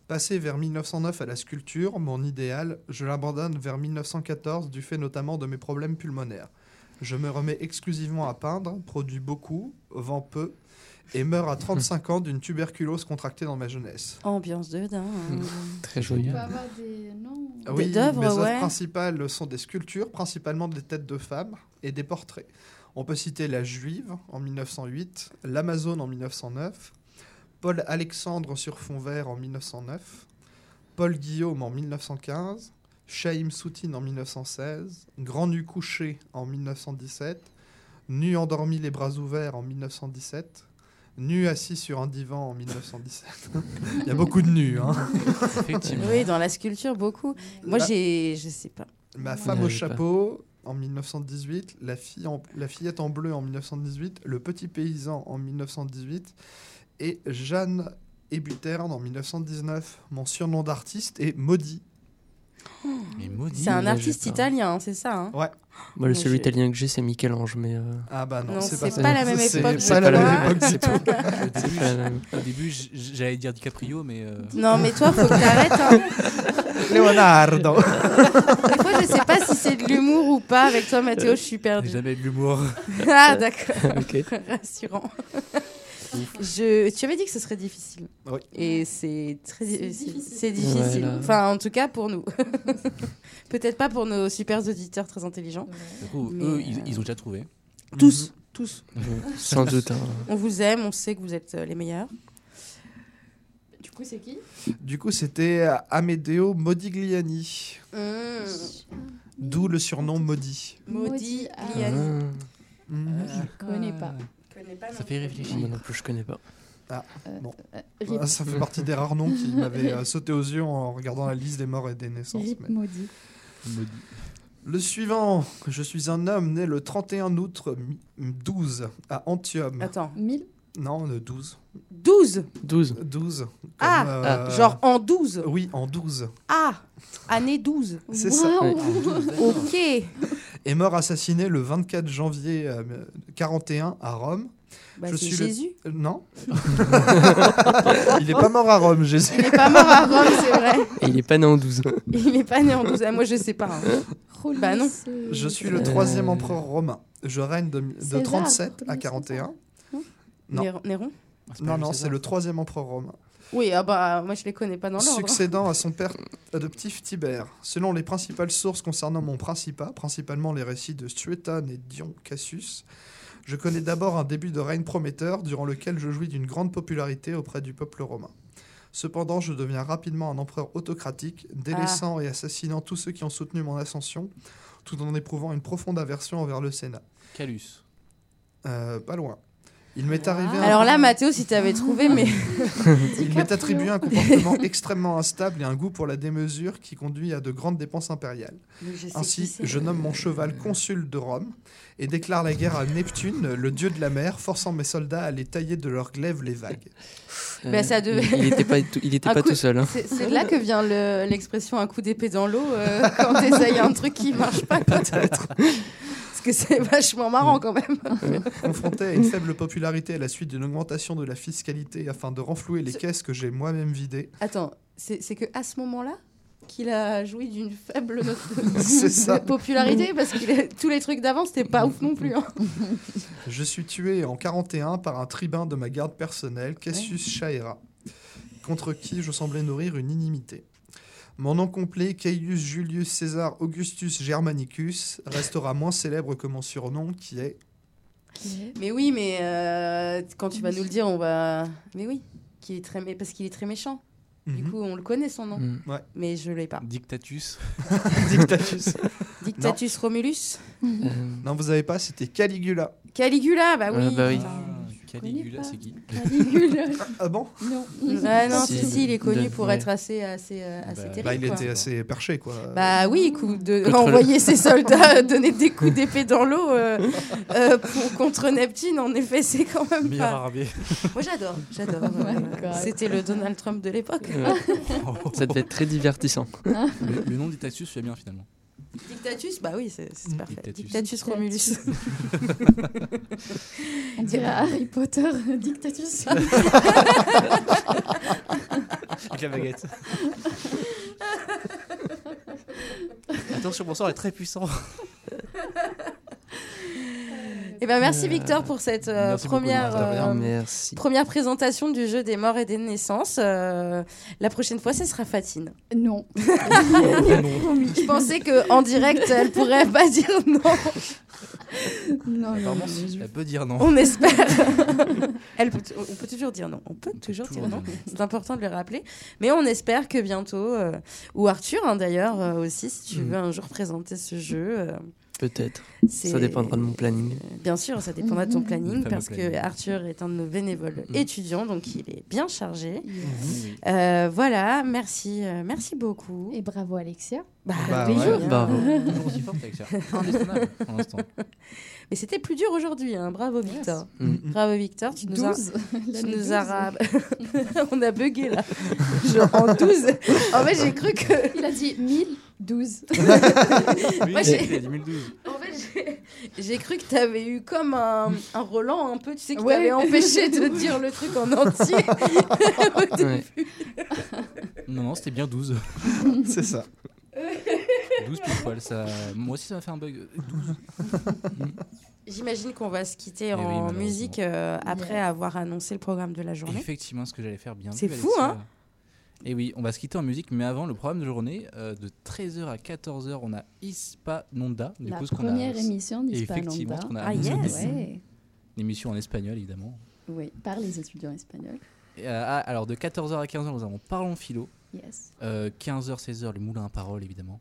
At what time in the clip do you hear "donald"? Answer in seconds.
283.22-283.56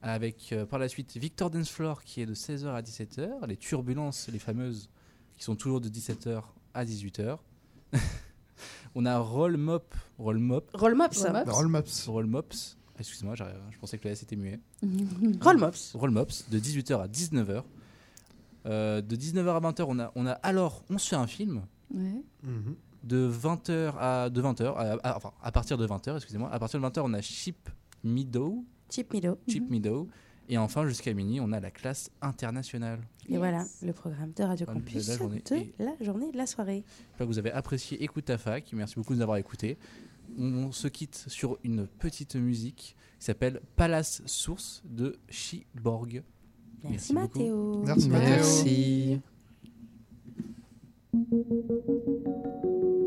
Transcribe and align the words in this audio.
Avec 0.00 0.52
euh, 0.52 0.64
par 0.64 0.78
la 0.78 0.88
suite 0.88 1.16
Victor 1.16 1.50
Dancefloor 1.50 2.04
qui 2.04 2.20
est 2.22 2.26
de 2.26 2.34
16h 2.34 2.68
à 2.68 2.80
17h. 2.82 3.46
Les 3.48 3.56
turbulences, 3.56 4.28
les 4.32 4.38
fameuses, 4.38 4.88
qui 5.36 5.42
sont 5.44 5.56
toujours 5.56 5.80
de 5.80 5.88
17h 5.88 6.42
à 6.72 6.84
18h. 6.84 7.38
on 8.94 9.04
a 9.06 9.18
Roll 9.18 9.56
Mop. 9.56 9.94
Roll 10.18 10.38
Mop. 10.38 10.70
Roll 10.74 10.94
Mops. 10.94 11.18
Roll 11.22 11.32
Mops. 11.32 11.50
Roll 11.50 11.68
Maps. 11.68 12.04
Roll 12.06 12.26
Mops. 12.26 12.76
Excuse-moi, 12.98 13.34
j'arrive- 13.36 13.54
je 13.70 13.78
pensais 13.78 13.96
que 13.98 14.04
le 14.08 14.12
S 14.12 14.22
était 14.22 14.36
muet. 14.36 14.58
Roll 15.40 15.58
Mops. 15.58 15.92
Roll 15.94 16.10
Mops 16.10 16.48
de 16.50 16.58
18h 16.58 17.00
à 17.00 17.06
19h. 17.06 17.62
Euh, 18.66 19.00
de 19.00 19.16
19h 19.16 19.48
à 19.48 19.60
20h, 19.60 19.84
on 19.88 19.98
a, 20.00 20.12
on 20.16 20.26
a 20.26 20.32
alors 20.32 20.82
On 20.90 20.98
se 20.98 21.08
fait 21.08 21.16
un 21.16 21.26
film. 21.26 21.62
Ouais. 21.94 22.22
Mhm. 22.42 22.74
De 23.04 23.30
20h 23.30 23.94
à, 23.98 24.28
de 24.30 24.42
20h, 24.42 24.74
à, 24.74 24.92
à- 25.08 25.16
enfin, 25.16 25.30
à 25.42 25.52
partir 25.52 25.78
de 25.78 25.86
20h, 25.86 26.16
excusez-moi, 26.16 26.50
à 26.52 26.58
partir 26.58 26.80
de 26.80 26.84
20h, 26.86 27.00
on 27.04 27.14
a 27.14 27.20
Chip 27.20 27.70
Meadow. 28.02 28.64
Chip 28.90 29.12
Meadow. 29.12 29.38
Chip 29.48 29.70
Meadow. 29.70 30.08
Et 30.48 30.56
enfin, 30.56 30.86
jusqu'à 30.86 31.12
minuit, 31.12 31.40
on 31.40 31.52
a 31.52 31.60
la 31.60 31.70
classe 31.70 32.10
internationale. 32.22 33.00
Et 33.28 33.36
voilà 33.36 33.64
le 33.82 33.92
programme 33.92 34.32
de 34.34 34.42
Radio 34.42 34.64
Voilà, 34.64 34.80
de 34.80 34.84
Campus 34.86 35.08
la 35.08 35.16
journée. 35.16 35.42
de 35.50 35.54
Et- 35.56 35.74
la 35.78 35.94
journée 36.00 36.32
de 36.32 36.36
la 36.38 36.46
soirée. 36.46 36.84
J'espère 37.10 37.26
que 37.26 37.32
vous 37.32 37.38
avez 37.38 37.52
apprécié 37.52 38.02
Écoute 38.02 38.24
ta 38.26 38.38
fac. 38.38 38.72
Merci 38.72 38.94
beaucoup 38.96 39.12
de 39.12 39.18
nous 39.18 39.22
avoir 39.22 39.36
écoutés. 39.36 39.76
On 40.38 40.72
se 40.72 40.88
quitte 40.88 41.16
sur 41.26 41.58
une 41.64 41.86
petite 41.86 42.36
musique 42.36 42.96
qui 43.18 43.24
s'appelle 43.26 43.60
Palace 43.76 44.22
Source 44.26 44.82
de 44.86 45.18
Chiborg. 45.28 46.22
Merci, 46.84 47.12
beaucoup. 47.12 47.38
Mathéo. 47.38 47.82
Merci, 47.84 48.08
Mathéo. 48.08 48.28
Merci. 48.30 49.20
Thank 51.30 52.97